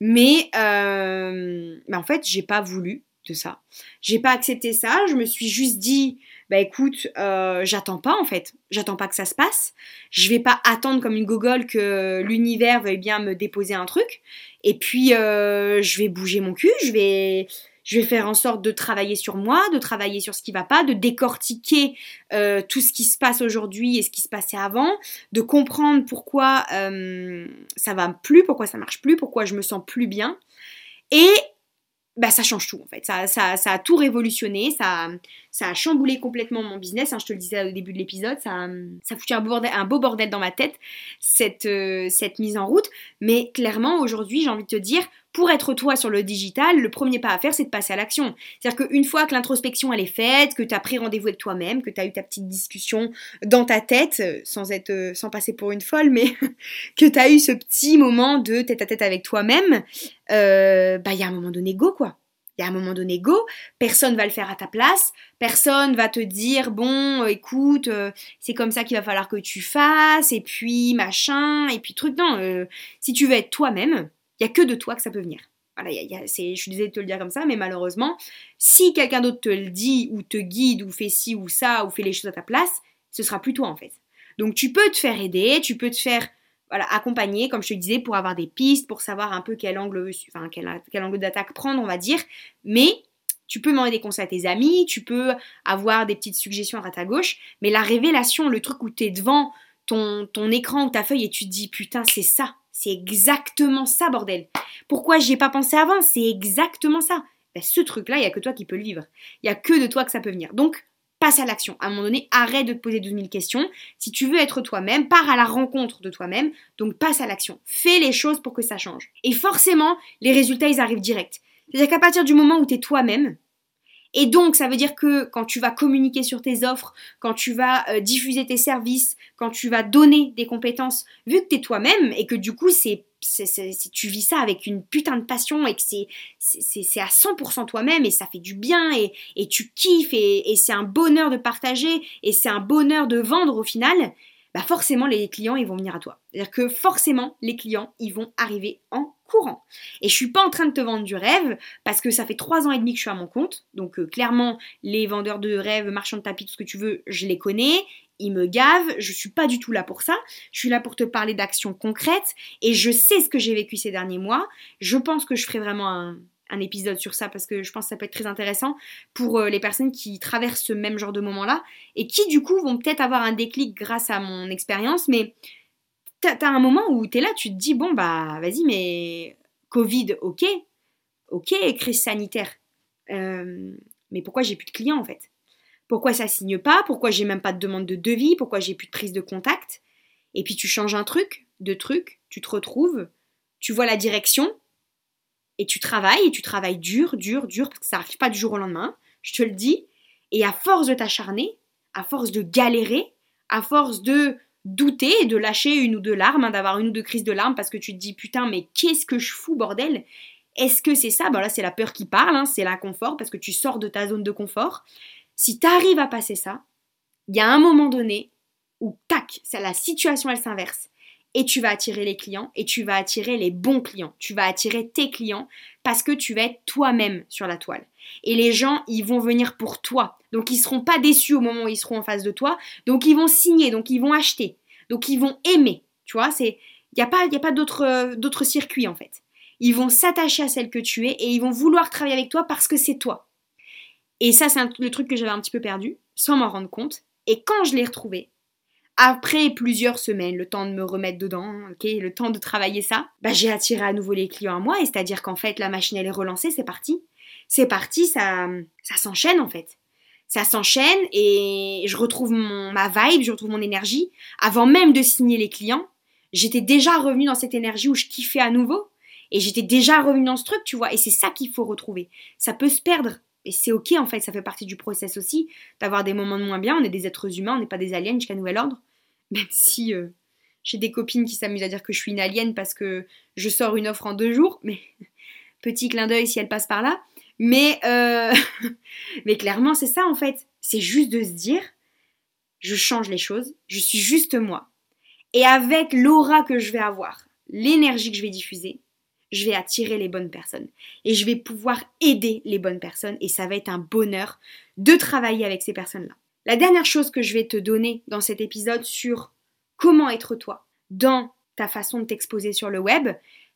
Mais 0.00 0.48
en 0.54 2.02
fait, 2.06 2.26
j'ai 2.26 2.42
pas 2.42 2.62
voulu 2.62 3.04
ça. 3.34 3.60
J'ai 4.00 4.18
pas 4.18 4.30
accepté 4.30 4.72
ça, 4.72 4.98
je 5.08 5.14
me 5.14 5.24
suis 5.24 5.48
juste 5.48 5.78
dit, 5.78 6.18
bah 6.50 6.58
écoute, 6.58 7.08
euh, 7.18 7.64
j'attends 7.64 7.98
pas 7.98 8.16
en 8.20 8.24
fait, 8.24 8.54
j'attends 8.70 8.96
pas 8.96 9.08
que 9.08 9.14
ça 9.14 9.24
se 9.24 9.34
passe, 9.34 9.74
je 10.10 10.28
vais 10.28 10.38
pas 10.38 10.60
attendre 10.64 11.02
comme 11.02 11.16
une 11.16 11.26
gogole 11.26 11.66
que 11.66 12.22
l'univers 12.22 12.82
veuille 12.82 12.98
bien 12.98 13.18
me 13.18 13.34
déposer 13.34 13.74
un 13.74 13.84
truc, 13.84 14.22
et 14.64 14.74
puis 14.74 15.14
euh, 15.14 15.82
je 15.82 15.98
vais 15.98 16.08
bouger 16.08 16.40
mon 16.40 16.54
cul, 16.54 16.72
je 16.82 16.90
vais, 16.90 17.48
je 17.84 17.98
vais 17.98 18.06
faire 18.06 18.26
en 18.26 18.34
sorte 18.34 18.62
de 18.62 18.70
travailler 18.70 19.14
sur 19.14 19.36
moi, 19.36 19.62
de 19.74 19.78
travailler 19.78 20.20
sur 20.20 20.34
ce 20.34 20.42
qui 20.42 20.52
va 20.52 20.64
pas, 20.64 20.84
de 20.84 20.94
décortiquer 20.94 21.94
euh, 22.32 22.62
tout 22.66 22.80
ce 22.80 22.92
qui 22.92 23.04
se 23.04 23.18
passe 23.18 23.42
aujourd'hui 23.42 23.98
et 23.98 24.02
ce 24.02 24.10
qui 24.10 24.22
se 24.22 24.28
passait 24.28 24.56
avant, 24.56 24.90
de 25.32 25.42
comprendre 25.42 26.04
pourquoi 26.06 26.64
ça 27.76 27.94
va 27.94 28.18
plus, 28.22 28.44
pourquoi 28.44 28.66
ça 28.66 28.78
marche 28.78 29.02
plus, 29.02 29.16
pourquoi 29.16 29.44
je 29.44 29.54
me 29.54 29.62
sens 29.62 29.82
plus 29.86 30.06
bien, 30.06 30.38
et 31.10 31.30
bah, 32.18 32.30
ça 32.30 32.42
change 32.42 32.66
tout 32.66 32.80
en 32.82 32.86
fait. 32.86 33.06
Ça, 33.06 33.28
ça, 33.28 33.56
ça, 33.56 33.72
a 33.72 33.78
tout 33.78 33.96
révolutionné, 33.96 34.72
ça, 34.76 35.08
ça 35.52 35.68
a 35.68 35.74
chamboulé 35.74 36.18
complètement 36.18 36.64
mon 36.64 36.76
business. 36.76 37.12
Hein, 37.12 37.18
je 37.20 37.26
te 37.26 37.32
le 37.32 37.38
disais 37.38 37.70
au 37.70 37.72
début 37.72 37.92
de 37.92 37.98
l'épisode, 37.98 38.38
ça, 38.40 38.68
ça 39.04 39.16
foutu 39.16 39.34
un 39.34 39.40
beau, 39.40 39.50
bordel, 39.50 39.70
un 39.72 39.84
beau 39.84 40.00
bordel 40.00 40.28
dans 40.28 40.40
ma 40.40 40.50
tête, 40.50 40.74
cette, 41.20 41.66
euh, 41.66 42.08
cette 42.10 42.40
mise 42.40 42.58
en 42.58 42.66
route. 42.66 42.90
Mais 43.20 43.52
clairement, 43.52 44.00
aujourd'hui, 44.00 44.42
j'ai 44.42 44.50
envie 44.50 44.64
de 44.64 44.68
te 44.68 44.76
dire, 44.76 45.02
pour 45.32 45.50
être 45.50 45.74
toi 45.74 45.94
sur 45.96 46.10
le 46.10 46.22
digital, 46.22 46.80
le 46.80 46.90
premier 46.90 47.18
pas 47.18 47.28
à 47.28 47.38
faire, 47.38 47.54
c'est 47.54 47.64
de 47.64 47.68
passer 47.68 47.92
à 47.92 47.96
l'action. 47.96 48.34
C'est-à-dire 48.60 48.86
qu'une 48.88 49.04
fois 49.04 49.26
que 49.26 49.34
l'introspection 49.34 49.92
elle 49.92 50.00
est 50.00 50.06
faite, 50.06 50.54
que 50.54 50.62
tu 50.62 50.74
as 50.74 50.80
pris 50.80 50.98
rendez-vous 50.98 51.28
avec 51.28 51.38
toi-même, 51.38 51.82
que 51.82 51.90
tu 51.90 52.00
as 52.00 52.06
eu 52.06 52.12
ta 52.12 52.22
petite 52.22 52.48
discussion 52.48 53.12
dans 53.44 53.64
ta 53.64 53.80
tête, 53.80 54.20
euh, 54.20 54.40
sans 54.44 54.72
être, 54.72 54.90
euh, 54.90 55.14
sans 55.14 55.30
passer 55.30 55.52
pour 55.52 55.70
une 55.70 55.80
folle, 55.80 56.10
mais 56.10 56.34
que 56.96 57.06
tu 57.06 57.18
as 57.18 57.30
eu 57.30 57.38
ce 57.38 57.52
petit 57.52 57.98
moment 57.98 58.38
de 58.38 58.62
tête 58.62 58.82
à 58.82 58.86
tête 58.86 59.02
avec 59.02 59.22
toi-même, 59.22 59.82
euh, 60.30 60.98
bah 60.98 61.12
il 61.12 61.20
y 61.20 61.22
a 61.22 61.26
un 61.26 61.32
moment 61.32 61.50
donné 61.50 61.74
go 61.74 61.92
quoi. 61.92 62.16
Il 62.56 62.62
y 62.62 62.64
a 62.64 62.70
un 62.70 62.72
moment 62.72 62.92
donné 62.92 63.20
go, 63.20 63.46
personne 63.78 64.16
va 64.16 64.24
le 64.24 64.32
faire 64.32 64.50
à 64.50 64.56
ta 64.56 64.66
place, 64.66 65.12
personne 65.38 65.94
va 65.94 66.08
te 66.08 66.18
dire 66.18 66.72
bon 66.72 67.24
écoute 67.26 67.88
c'est 68.40 68.54
comme 68.54 68.72
ça 68.72 68.82
qu'il 68.82 68.96
va 68.96 69.02
falloir 69.04 69.28
que 69.28 69.36
tu 69.36 69.62
fasses 69.62 70.32
et 70.32 70.40
puis 70.40 70.92
machin 70.94 71.68
et 71.68 71.78
puis 71.78 71.94
truc 71.94 72.18
non 72.18 72.66
si 72.98 73.12
tu 73.12 73.28
veux 73.28 73.34
être 73.34 73.50
toi-même 73.50 74.10
il 74.38 74.44
n'y 74.44 74.50
a 74.50 74.52
que 74.52 74.62
de 74.62 74.74
toi 74.74 74.94
que 74.94 75.02
ça 75.02 75.10
peut 75.10 75.20
venir. 75.20 75.40
Voilà, 75.76 75.90
je 75.92 76.26
suis 76.26 76.70
désolée 76.70 76.88
de 76.88 76.92
te 76.92 77.00
le 77.00 77.06
dire 77.06 77.18
comme 77.18 77.30
ça, 77.30 77.46
mais 77.46 77.56
malheureusement, 77.56 78.16
si 78.58 78.92
quelqu'un 78.92 79.20
d'autre 79.20 79.40
te 79.40 79.48
le 79.48 79.70
dit, 79.70 80.08
ou 80.12 80.22
te 80.22 80.36
guide, 80.36 80.82
ou 80.82 80.90
fait 80.90 81.08
ci 81.08 81.36
ou 81.36 81.48
ça, 81.48 81.84
ou 81.84 81.90
fait 81.90 82.02
les 82.02 82.12
choses 82.12 82.26
à 82.26 82.32
ta 82.32 82.42
place, 82.42 82.80
ce 83.12 83.22
sera 83.22 83.40
plus 83.40 83.54
toi 83.54 83.68
en 83.68 83.76
fait. 83.76 83.92
Donc 84.38 84.54
tu 84.54 84.72
peux 84.72 84.90
te 84.90 84.96
faire 84.96 85.20
aider, 85.20 85.60
tu 85.62 85.76
peux 85.76 85.90
te 85.90 85.96
faire 85.96 86.28
accompagner, 86.70 87.48
comme 87.48 87.62
je 87.62 87.68
te 87.68 87.74
disais, 87.74 87.98
pour 87.98 88.16
avoir 88.16 88.34
des 88.34 88.46
pistes, 88.46 88.88
pour 88.88 89.00
savoir 89.00 89.32
un 89.32 89.40
peu 89.40 89.56
quel 89.56 89.78
angle, 89.78 90.10
enfin, 90.28 90.48
quel, 90.50 90.82
quel 90.90 91.02
angle 91.02 91.18
d'attaque 91.18 91.54
prendre, 91.54 91.80
on 91.80 91.86
va 91.86 91.96
dire. 91.96 92.18
Mais 92.64 92.88
tu 93.46 93.60
peux 93.60 93.70
demander 93.70 93.90
des 93.90 94.00
conseils 94.00 94.24
à 94.24 94.28
tes 94.28 94.46
amis, 94.46 94.84
tu 94.86 95.02
peux 95.02 95.32
avoir 95.64 96.06
des 96.06 96.14
petites 96.14 96.36
suggestions 96.36 96.82
à 96.82 96.90
à 96.94 97.04
gauche, 97.04 97.38
mais 97.62 97.70
la 97.70 97.82
révélation, 97.82 98.48
le 98.48 98.60
truc 98.60 98.82
où 98.82 98.90
tu 98.90 99.04
es 99.04 99.10
devant 99.10 99.52
ton, 99.86 100.26
ton 100.26 100.50
écran 100.50 100.86
ou 100.86 100.90
ta 100.90 101.02
feuille 101.02 101.24
et 101.24 101.30
tu 101.30 101.44
te 101.44 101.50
dis 101.50 101.68
putain, 101.68 102.02
c'est 102.04 102.22
ça, 102.22 102.54
c'est 102.80 102.92
exactement 102.92 103.86
ça, 103.86 104.08
bordel. 104.08 104.46
Pourquoi 104.86 105.18
j'y 105.18 105.32
ai 105.32 105.36
pas 105.36 105.48
pensé 105.48 105.76
avant? 105.76 106.00
C'est 106.00 106.30
exactement 106.30 107.00
ça. 107.00 107.24
Ben, 107.56 107.60
ce 107.60 107.80
truc-là, 107.80 108.18
il 108.18 108.20
n'y 108.20 108.26
a 108.26 108.30
que 108.30 108.38
toi 108.38 108.52
qui 108.52 108.64
peux 108.64 108.76
le 108.76 108.84
vivre. 108.84 109.02
Il 109.42 109.46
n'y 109.46 109.50
a 109.50 109.56
que 109.56 109.82
de 109.82 109.88
toi 109.88 110.04
que 110.04 110.12
ça 110.12 110.20
peut 110.20 110.30
venir. 110.30 110.54
Donc, 110.54 110.86
passe 111.18 111.40
à 111.40 111.44
l'action. 111.44 111.76
À 111.80 111.88
un 111.88 111.90
moment 111.90 112.02
donné, 112.02 112.28
arrête 112.30 112.66
de 112.66 112.74
te 112.74 112.78
poser 112.78 113.00
12 113.00 113.14
000 113.14 113.26
questions. 113.26 113.68
Si 113.98 114.12
tu 114.12 114.26
veux 114.26 114.38
être 114.38 114.60
toi-même, 114.60 115.08
pars 115.08 115.28
à 115.28 115.34
la 115.34 115.44
rencontre 115.44 116.02
de 116.02 116.10
toi-même. 116.10 116.52
Donc, 116.78 116.94
passe 116.94 117.20
à 117.20 117.26
l'action. 117.26 117.58
Fais 117.64 117.98
les 117.98 118.12
choses 118.12 118.40
pour 118.40 118.52
que 118.52 118.62
ça 118.62 118.78
change. 118.78 119.10
Et 119.24 119.32
forcément, 119.32 119.96
les 120.20 120.30
résultats, 120.30 120.68
ils 120.68 120.78
arrivent 120.78 121.00
direct. 121.00 121.40
C'est-à-dire 121.72 121.90
qu'à 121.90 121.98
partir 121.98 122.22
du 122.22 122.34
moment 122.34 122.60
où 122.60 122.64
tu 122.64 122.74
es 122.74 122.78
toi-même, 122.78 123.36
et 124.14 124.26
donc, 124.26 124.56
ça 124.56 124.68
veut 124.68 124.76
dire 124.76 124.94
que 124.94 125.24
quand 125.24 125.44
tu 125.44 125.60
vas 125.60 125.70
communiquer 125.70 126.22
sur 126.22 126.40
tes 126.40 126.64
offres, 126.64 126.94
quand 127.20 127.34
tu 127.34 127.52
vas 127.52 127.88
euh, 127.90 128.00
diffuser 128.00 128.46
tes 128.46 128.56
services, 128.56 129.16
quand 129.36 129.50
tu 129.50 129.68
vas 129.68 129.82
donner 129.82 130.32
des 130.36 130.46
compétences, 130.46 131.04
vu 131.26 131.42
que 131.42 131.48
tu 131.48 131.56
es 131.56 131.60
toi-même 131.60 132.12
et 132.16 132.26
que 132.26 132.34
du 132.34 132.54
coup, 132.54 132.70
c'est, 132.70 133.04
tu 133.92 134.08
vis 134.08 134.22
ça 134.22 134.38
avec 134.38 134.66
une 134.66 134.82
putain 134.82 135.16
de 135.18 135.24
passion 135.24 135.66
et 135.66 135.74
que 135.74 135.82
c'est, 135.82 136.06
c'est, 136.38 137.00
à 137.00 137.06
100% 137.06 137.66
toi-même 137.66 138.06
et 138.06 138.10
ça 138.10 138.26
fait 138.26 138.38
du 138.38 138.54
bien 138.54 138.90
et, 138.92 139.48
tu 139.48 139.72
kiffes 139.74 140.14
et, 140.14 140.50
et 140.50 140.56
c'est 140.56 140.72
un 140.72 140.84
bonheur 140.84 141.28
de 141.28 141.36
partager 141.36 142.02
et 142.22 142.32
c'est 142.32 142.48
un 142.48 142.60
bonheur 142.60 143.08
de 143.08 143.18
vendre 143.18 143.56
au 143.56 143.64
final, 143.64 144.14
bah 144.54 144.62
forcément, 144.62 145.06
les 145.06 145.28
clients, 145.28 145.56
ils 145.56 145.66
vont 145.66 145.76
venir 145.76 145.94
à 145.94 145.98
toi. 145.98 146.18
C'est-à-dire 146.32 146.50
que 146.50 146.68
forcément, 146.68 147.36
les 147.42 147.56
clients, 147.56 147.92
ils 147.98 148.14
vont 148.14 148.32
arriver 148.38 148.80
en 148.90 149.12
courant. 149.28 149.64
Et 150.02 150.08
je 150.08 150.14
suis 150.14 150.32
pas 150.32 150.44
en 150.44 150.50
train 150.50 150.66
de 150.66 150.72
te 150.72 150.80
vendre 150.80 151.04
du 151.04 151.14
rêve 151.14 151.56
parce 151.84 152.00
que 152.00 152.10
ça 152.10 152.26
fait 152.26 152.34
trois 152.34 152.66
ans 152.66 152.72
et 152.72 152.78
demi 152.78 152.92
que 152.92 152.96
je 152.96 153.02
suis 153.02 153.10
à 153.10 153.14
mon 153.14 153.28
compte. 153.28 153.64
Donc 153.74 153.98
euh, 153.98 154.06
clairement, 154.06 154.58
les 154.82 155.06
vendeurs 155.06 155.38
de 155.38 155.56
rêves, 155.56 155.88
marchands 155.88 156.16
de 156.16 156.22
tapis, 156.22 156.46
tout 156.46 156.52
ce 156.52 156.56
que 156.56 156.64
tu 156.64 156.78
veux, 156.78 157.02
je 157.06 157.26
les 157.26 157.38
connais. 157.38 157.84
Ils 158.18 158.32
me 158.32 158.46
gavent, 158.46 158.94
je 158.98 159.12
suis 159.12 159.30
pas 159.30 159.46
du 159.46 159.60
tout 159.60 159.70
là 159.70 159.84
pour 159.84 160.02
ça. 160.02 160.16
Je 160.50 160.58
suis 160.58 160.68
là 160.68 160.80
pour 160.80 160.96
te 160.96 161.04
parler 161.04 161.34
d'actions 161.34 161.72
concrètes 161.72 162.34
et 162.62 162.74
je 162.74 162.90
sais 162.90 163.20
ce 163.20 163.28
que 163.28 163.38
j'ai 163.38 163.54
vécu 163.54 163.76
ces 163.76 163.92
derniers 163.92 164.18
mois. 164.18 164.48
Je 164.80 164.96
pense 164.96 165.24
que 165.24 165.36
je 165.36 165.46
ferai 165.46 165.60
vraiment 165.60 165.88
un, 165.88 166.18
épisode 166.60 166.98
sur 166.98 167.12
ça 167.12 167.28
parce 167.28 167.46
que 167.46 167.62
je 167.62 167.70
pense 167.70 167.84
que 167.84 167.88
ça 167.90 167.96
peut 167.96 168.06
être 168.06 168.12
très 168.14 168.26
intéressant 168.26 168.74
pour 169.12 169.38
euh, 169.38 169.50
les 169.50 169.60
personnes 169.60 169.92
qui 169.92 170.18
traversent 170.18 170.62
ce 170.62 170.72
même 170.72 170.98
genre 170.98 171.12
de 171.12 171.20
moment-là 171.20 171.62
et 171.94 172.06
qui 172.06 172.26
du 172.28 172.42
coup 172.42 172.58
vont 172.62 172.78
peut-être 172.78 173.02
avoir 173.02 173.20
un 173.20 173.32
déclic 173.32 173.74
grâce 173.76 174.08
à 174.08 174.18
mon 174.18 174.48
expérience, 174.48 175.08
mais 175.08 175.34
t'as 176.20 176.36
as 176.36 176.48
un 176.48 176.58
moment 176.58 176.84
où 176.90 177.06
t'es 177.06 177.20
là, 177.20 177.28
tu 177.36 177.50
te 177.50 177.54
dis, 177.54 177.74
bon, 177.74 177.92
bah, 177.92 178.38
vas-y, 178.40 178.64
mais 178.64 179.36
Covid, 179.68 180.16
ok, 180.20 180.44
ok, 181.28 181.54
crise 181.76 182.02
sanitaire. 182.02 182.50
Euh, 183.10 183.76
mais 184.10 184.22
pourquoi 184.22 184.42
j'ai 184.42 184.56
plus 184.56 184.66
de 184.66 184.70
clients 184.70 184.98
en 184.98 185.04
fait? 185.04 185.30
Pourquoi 185.86 186.12
ça 186.12 186.28
signe 186.28 186.58
pas? 186.58 186.82
Pourquoi 186.86 187.10
j'ai 187.10 187.24
même 187.24 187.40
pas 187.40 187.52
de 187.52 187.58
demande 187.58 187.86
de 187.86 187.96
devis? 187.96 188.36
Pourquoi 188.36 188.60
j'ai 188.60 188.74
plus 188.74 188.86
de 188.86 188.92
prise 188.92 189.12
de 189.12 189.20
contact? 189.20 189.82
Et 190.34 190.44
puis 190.44 190.56
tu 190.56 190.68
changes 190.68 190.94
un 190.94 191.04
truc, 191.04 191.46
deux 191.60 191.78
trucs, 191.78 192.20
tu 192.28 192.40
te 192.40 192.48
retrouves, 192.48 193.08
tu 193.60 193.72
vois 193.72 193.86
la 193.86 193.96
direction, 193.96 194.52
et 195.58 195.66
tu 195.66 195.80
travailles, 195.80 196.26
et 196.26 196.30
tu 196.30 196.42
travailles 196.42 196.78
dur, 196.78 197.16
dur, 197.16 197.46
dur, 197.46 197.68
parce 197.68 197.80
que 197.80 197.86
ça 197.86 197.96
arrive 197.96 198.16
pas 198.18 198.30
du 198.30 198.38
jour 198.38 198.52
au 198.52 198.58
lendemain, 198.58 198.96
je 199.22 199.32
te 199.32 199.42
le 199.42 199.50
dis, 199.50 199.86
et 200.30 200.44
à 200.44 200.52
force 200.52 200.86
de 200.86 200.94
t'acharner, 200.94 201.58
à 201.94 202.04
force 202.04 202.30
de 202.30 202.42
galérer, 202.42 203.14
à 203.48 203.62
force 203.62 204.02
de 204.02 204.36
douter 204.64 205.12
et 205.22 205.26
de 205.26 205.36
lâcher 205.36 205.74
une 205.74 205.96
ou 205.96 206.00
deux 206.00 206.14
larmes, 206.14 206.44
hein, 206.44 206.50
d'avoir 206.50 206.78
une 206.78 206.88
ou 206.88 206.92
deux 206.92 207.02
crises 207.02 207.24
de 207.24 207.32
larmes 207.32 207.54
parce 207.54 207.70
que 207.70 207.78
tu 207.78 207.92
te 207.92 207.98
dis 207.98 208.14
putain 208.14 208.48
mais 208.48 208.68
qu'est-ce 208.74 209.06
que 209.06 209.18
je 209.18 209.32
fous 209.32 209.56
bordel? 209.56 210.04
Est-ce 210.56 210.82
que 210.82 210.94
c'est 210.94 211.10
ça? 211.10 211.30
Bah 211.30 211.40
là 211.40 211.48
c'est 211.48 211.62
la 211.62 211.70
peur 211.70 211.92
qui 211.92 212.04
parle, 212.04 212.36
hein, 212.36 212.44
c'est 212.46 212.64
l'inconfort 212.64 213.16
parce 213.16 213.30
que 213.30 213.36
tu 213.36 213.52
sors 213.52 213.78
de 213.78 213.88
ta 213.88 214.08
zone 214.08 214.22
de 214.22 214.30
confort. 214.30 214.84
Si 215.36 215.58
tu 215.58 215.66
à 215.66 216.06
passer 216.06 216.34
ça, 216.34 216.62
il 217.28 217.36
y 217.36 217.40
a 217.40 217.48
un 217.48 217.58
moment 217.58 217.88
donné 217.88 218.30
où 218.80 218.96
tac, 219.08 219.40
la 219.52 219.74
situation 219.74 220.30
elle 220.30 220.38
s'inverse 220.38 220.88
et 221.34 221.44
tu 221.44 221.60
vas 221.60 221.70
attirer 221.70 222.04
les 222.04 222.16
clients 222.16 222.50
et 222.56 222.64
tu 222.64 222.82
vas 222.82 222.96
attirer 222.96 223.36
les 223.36 223.50
bons 223.50 223.80
clients. 223.80 224.14
Tu 224.18 224.34
vas 224.34 224.46
attirer 224.46 224.88
tes 224.88 225.10
clients 225.10 225.48
parce 225.82 226.02
que 226.02 226.12
tu 226.12 226.34
vas 226.34 226.42
être 226.42 226.60
toi-même 226.66 227.24
sur 227.28 227.46
la 227.46 227.56
toile. 227.56 227.86
Et 228.24 228.34
les 228.34 228.52
gens, 228.52 228.82
ils 228.88 229.02
vont 229.02 229.18
venir 229.18 229.56
pour 229.56 229.80
toi. 229.80 230.18
Donc 230.32 230.50
ils 230.50 230.58
seront 230.58 230.80
pas 230.80 230.98
déçus 230.98 231.34
au 231.34 231.40
moment 231.40 231.64
où 231.64 231.68
ils 231.68 231.76
seront 231.76 231.98
en 231.98 232.02
face 232.02 232.22
de 232.22 232.30
toi. 232.30 232.58
Donc 232.86 233.06
ils 233.06 233.14
vont 233.14 233.28
signer, 233.28 233.70
donc 233.70 233.90
ils 233.90 234.00
vont 234.00 234.12
acheter. 234.12 234.56
Donc 234.90 235.08
ils 235.08 235.18
vont 235.18 235.38
aimer. 235.44 235.82
Tu 236.04 236.16
vois, 236.16 236.30
c'est 236.30 236.58
il 236.92 237.00
n'y 237.00 237.02
a 237.02 237.06
pas, 237.06 237.26
y 237.26 237.36
a 237.36 237.40
pas 237.40 237.52
d'autres 237.52 238.14
d'autres 238.16 238.44
circuits 238.44 238.88
en 238.88 238.94
fait. 238.94 239.22
Ils 239.60 239.74
vont 239.74 239.88
s'attacher 239.88 240.44
à 240.44 240.48
celle 240.48 240.70
que 240.70 240.78
tu 240.78 241.08
es 241.08 241.12
et 241.12 241.28
ils 241.28 241.40
vont 241.40 241.50
vouloir 241.50 241.90
travailler 241.90 242.16
avec 242.16 242.30
toi 242.30 242.44
parce 242.44 242.68
que 242.68 242.76
c'est 242.76 242.98
toi. 242.98 243.28
Et 244.20 244.32
ça, 244.32 244.48
c'est 244.48 244.60
le 244.78 244.90
truc 244.90 245.08
que 245.08 245.16
j'avais 245.16 245.30
un 245.30 245.40
petit 245.40 245.50
peu 245.50 245.60
perdu, 245.60 245.98
sans 246.14 246.36
m'en 246.36 246.48
rendre 246.48 246.70
compte. 246.70 247.02
Et 247.26 247.42
quand 247.42 247.64
je 247.64 247.76
l'ai 247.76 247.84
retrouvé, 247.84 248.30
après 248.96 249.50
plusieurs 249.50 249.98
semaines, 249.98 250.36
le 250.36 250.46
temps 250.46 250.66
de 250.66 250.72
me 250.72 250.82
remettre 250.82 251.18
dedans, 251.18 251.54
ok, 251.70 251.84
le 251.84 252.12
temps 252.12 252.30
de 252.30 252.38
travailler 252.38 252.82
ça, 252.82 253.08
bah, 253.22 253.32
j'ai 253.32 253.50
attiré 253.50 253.82
à 253.82 253.92
nouveau 253.92 254.12
les 254.12 254.28
clients 254.28 254.56
à 254.56 254.60
moi, 254.60 254.80
et 254.80 254.86
c'est-à-dire 254.86 255.22
qu'en 255.22 255.36
fait, 255.36 255.60
la 255.60 255.68
machine, 255.68 255.98
elle 255.98 256.06
est 256.06 256.10
relancée, 256.10 256.50
c'est 256.50 256.64
parti. 256.64 257.00
C'est 257.48 257.66
parti, 257.66 258.06
ça, 258.06 258.48
ça 258.82 258.96
s'enchaîne 258.96 259.40
en 259.40 259.48
fait. 259.48 259.78
Ça 260.28 260.44
s'enchaîne 260.44 260.98
et 261.12 261.84
je 261.86 261.96
retrouve 261.96 262.32
mon, 262.32 262.70
ma 262.72 262.88
vibe, 262.88 263.22
je 263.22 263.32
retrouve 263.32 263.50
mon 263.50 263.62
énergie. 263.62 264.10
Avant 264.40 264.66
même 264.66 264.92
de 264.92 265.02
signer 265.02 265.38
les 265.38 265.48
clients, 265.48 265.86
j'étais 266.34 266.60
déjà 266.60 266.98
revenue 266.98 267.24
dans 267.24 267.34
cette 267.34 267.54
énergie 267.54 267.88
où 267.88 267.94
je 267.94 268.04
kiffais 268.04 268.40
à 268.40 268.50
nouveau. 268.50 268.90
Et 269.30 269.40
j'étais 269.40 269.62
déjà 269.62 270.02
revenue 270.02 270.24
dans 270.24 270.36
ce 270.36 270.44
truc, 270.44 270.62
tu 270.64 270.76
vois. 270.76 270.92
Et 270.92 270.96
c'est 270.96 271.10
ça 271.10 271.30
qu'il 271.30 271.52
faut 271.52 271.64
retrouver. 271.64 272.08
Ça 272.38 272.52
peut 272.52 272.68
se 272.68 272.80
perdre 272.80 273.18
Et 273.44 273.52
c'est 273.52 273.72
ok 273.72 273.92
en 273.98 274.06
fait, 274.06 274.20
ça 274.20 274.32
fait 274.32 274.42
partie 274.42 274.66
du 274.66 274.76
process 274.76 275.16
aussi, 275.16 275.48
d'avoir 275.80 276.04
des 276.04 276.14
moments 276.14 276.38
de 276.38 276.44
moins 276.44 276.58
bien. 276.58 276.76
On 276.76 276.84
est 276.84 276.88
des 276.90 277.06
êtres 277.06 277.38
humains, 277.38 277.56
on 277.56 277.60
n'est 277.60 277.66
pas 277.66 277.78
des 277.78 277.94
aliens 277.94 278.14
jusqu'à 278.14 278.34
nouvel 278.34 278.58
ordre. 278.58 278.80
Même 279.30 279.46
si 279.50 279.94
euh, 279.94 280.08
j'ai 280.62 280.78
des 280.78 280.90
copines 280.90 281.24
qui 281.24 281.34
s'amusent 281.34 281.62
à 281.62 281.68
dire 281.68 281.82
que 281.82 281.92
je 281.92 282.00
suis 282.00 282.12
une 282.12 282.20
alien 282.20 282.54
parce 282.54 282.74
que 282.74 283.06
je 283.36 283.48
sors 283.48 283.76
une 283.76 283.88
offre 283.88 284.06
en 284.06 284.14
deux 284.14 284.32
jours, 284.32 284.60
mais 284.62 284.78
petit 285.62 285.88
clin 285.88 286.06
d'œil 286.06 286.26
si 286.26 286.38
elle 286.38 286.48
passe 286.48 286.66
par 286.66 286.82
là. 286.82 287.00
Mais, 287.38 287.78
euh, 287.84 288.34
mais 289.24 289.36
clairement, 289.36 289.74
c'est 289.74 289.86
ça 289.86 290.06
en 290.06 290.14
fait. 290.14 290.46
C'est 290.60 290.80
juste 290.80 291.10
de 291.10 291.22
se 291.22 291.32
dire, 291.32 291.62
je 292.60 292.74
change 292.74 293.08
les 293.08 293.18
choses, 293.18 293.54
je 293.68 293.78
suis 293.78 293.98
juste 293.98 294.34
moi. 294.34 294.68
Et 295.32 295.44
avec 295.44 295.92
l'aura 295.92 296.42
que 296.42 296.58
je 296.58 296.72
vais 296.72 296.78
avoir, 296.78 297.26
l'énergie 297.48 298.10
que 298.10 298.16
je 298.16 298.22
vais 298.22 298.30
diffuser, 298.30 298.80
je 299.30 299.44
vais 299.44 299.54
attirer 299.54 299.98
les 299.98 300.08
bonnes 300.08 300.30
personnes. 300.30 300.68
Et 301.04 301.14
je 301.14 301.26
vais 301.26 301.36
pouvoir 301.36 301.82
aider 302.00 302.42
les 302.44 302.58
bonnes 302.58 302.80
personnes. 302.80 303.18
Et 303.20 303.28
ça 303.28 303.46
va 303.46 303.56
être 303.56 303.68
un 303.68 303.78
bonheur 303.78 304.40
de 304.76 304.96
travailler 304.96 305.44
avec 305.44 305.62
ces 305.62 305.72
personnes-là. 305.72 306.14
La 306.46 306.56
dernière 306.56 306.86
chose 306.86 307.10
que 307.10 307.22
je 307.22 307.34
vais 307.34 307.46
te 307.46 307.56
donner 307.56 308.02
dans 308.08 308.22
cet 308.22 308.40
épisode 308.40 308.84
sur 308.84 309.32
comment 309.76 310.08
être 310.08 310.34
toi 310.34 310.66
dans 310.90 311.34
ta 311.56 311.68
façon 311.68 311.98
de 312.00 312.04
t'exposer 312.04 312.52
sur 312.52 312.70
le 312.70 312.78
web, 312.78 313.08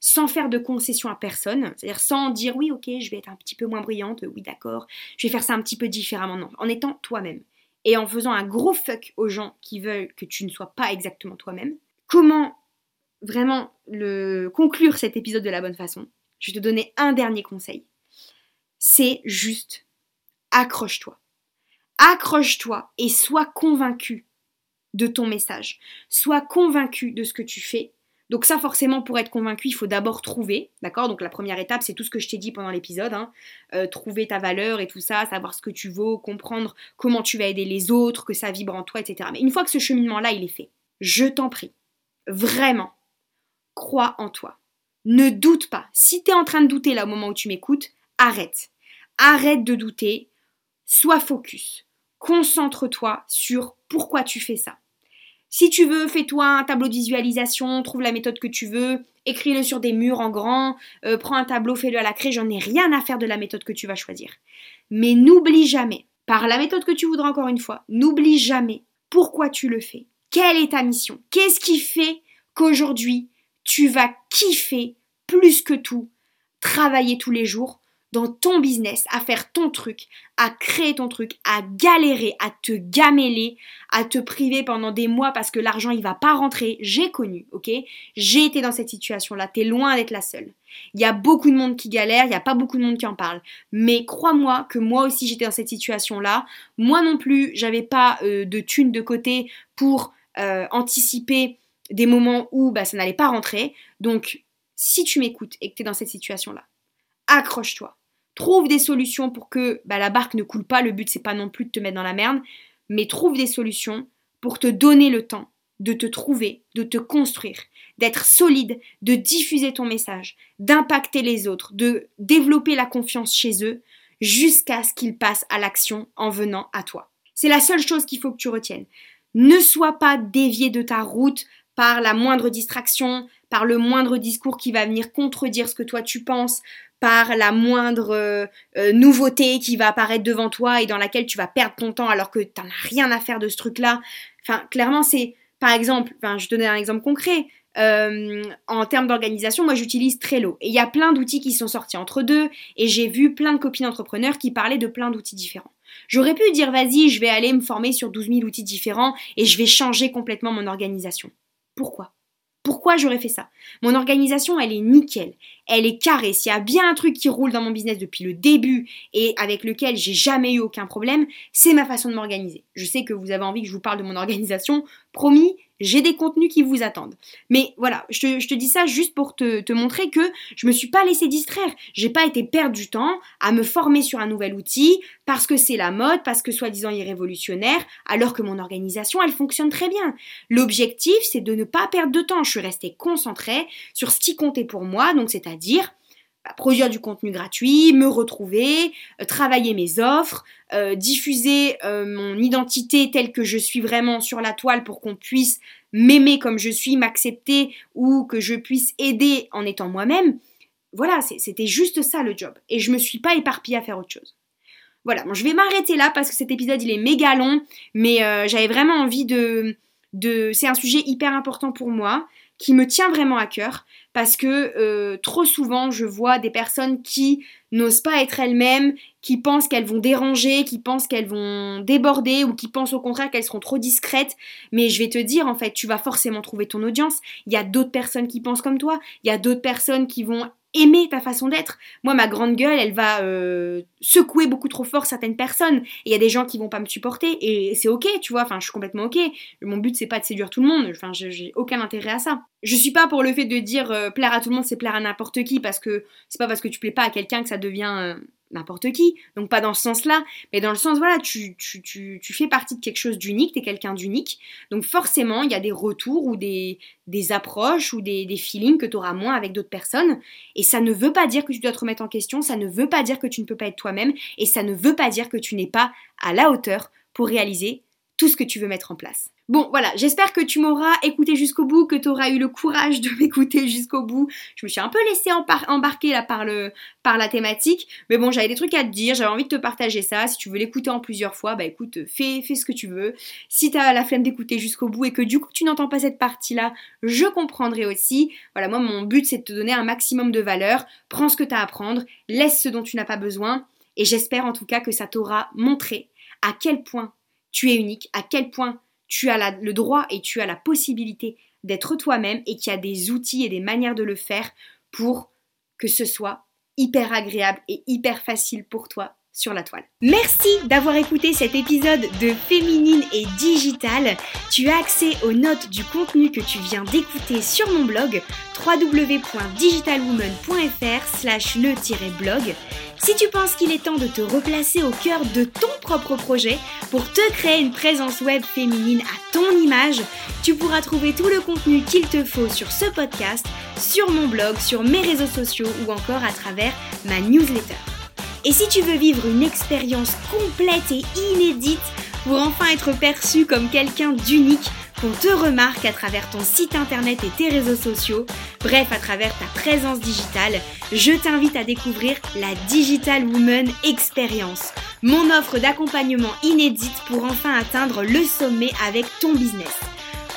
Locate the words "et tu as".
310.08-310.46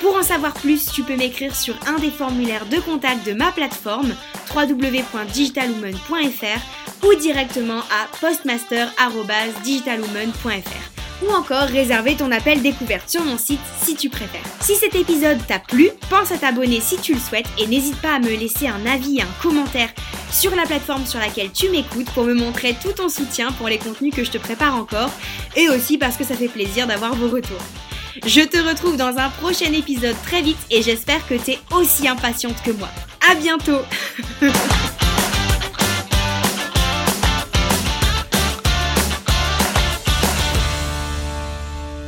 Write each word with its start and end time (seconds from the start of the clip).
Pour 0.01 0.15
en 0.15 0.23
savoir 0.23 0.53
plus, 0.53 0.91
tu 0.91 1.03
peux 1.03 1.15
m'écrire 1.15 1.55
sur 1.55 1.75
un 1.87 1.97
des 1.99 2.11
formulaires 2.11 2.65
de 2.65 2.79
contact 2.79 3.25
de 3.25 3.33
ma 3.33 3.51
plateforme 3.51 4.13
www.digitalwoman.fr 4.55 6.84
ou 7.03 7.15
directement 7.15 7.79
à 7.79 8.07
postmaster.digitalwoman.fr 8.19 10.95
ou 11.23 11.31
encore 11.31 11.67
réserver 11.67 12.15
ton 12.15 12.31
appel 12.31 12.61
découverte 12.61 13.09
sur 13.09 13.23
mon 13.23 13.37
site 13.37 13.59
si 13.81 13.95
tu 13.95 14.09
préfères. 14.09 14.43
Si 14.61 14.75
cet 14.75 14.95
épisode 14.95 15.37
t'a 15.47 15.59
plu, 15.59 15.89
pense 16.09 16.31
à 16.31 16.37
t'abonner 16.37 16.81
si 16.81 16.97
tu 16.97 17.13
le 17.13 17.19
souhaites 17.19 17.47
et 17.57 17.67
n'hésite 17.67 17.99
pas 18.01 18.15
à 18.15 18.19
me 18.19 18.35
laisser 18.35 18.67
un 18.67 18.85
avis 18.85 19.19
et 19.19 19.21
un 19.21 19.41
commentaire 19.41 19.89
sur 20.31 20.55
la 20.55 20.63
plateforme 20.63 21.05
sur 21.05 21.19
laquelle 21.19 21.51
tu 21.51 21.69
m'écoutes 21.69 22.09
pour 22.11 22.25
me 22.25 22.33
montrer 22.33 22.75
tout 22.81 22.91
ton 22.91 23.09
soutien 23.09 23.51
pour 23.53 23.67
les 23.67 23.77
contenus 23.77 24.13
que 24.13 24.23
je 24.23 24.31
te 24.31 24.37
prépare 24.37 24.75
encore 24.75 25.11
et 25.55 25.69
aussi 25.69 25.97
parce 25.97 26.17
que 26.17 26.23
ça 26.23 26.35
fait 26.35 26.47
plaisir 26.47 26.87
d'avoir 26.87 27.15
vos 27.15 27.29
retours. 27.29 27.61
Je 28.25 28.41
te 28.41 28.57
retrouve 28.57 28.97
dans 28.97 29.17
un 29.17 29.29
prochain 29.29 29.71
épisode 29.73 30.15
très 30.23 30.41
vite 30.41 30.57
et 30.71 30.81
j'espère 30.81 31.25
que 31.27 31.35
tu 31.35 31.51
es 31.51 31.59
aussi 31.73 32.07
impatiente 32.07 32.61
que 32.63 32.71
moi. 32.71 32.89
À 33.29 33.35
bientôt 33.35 33.81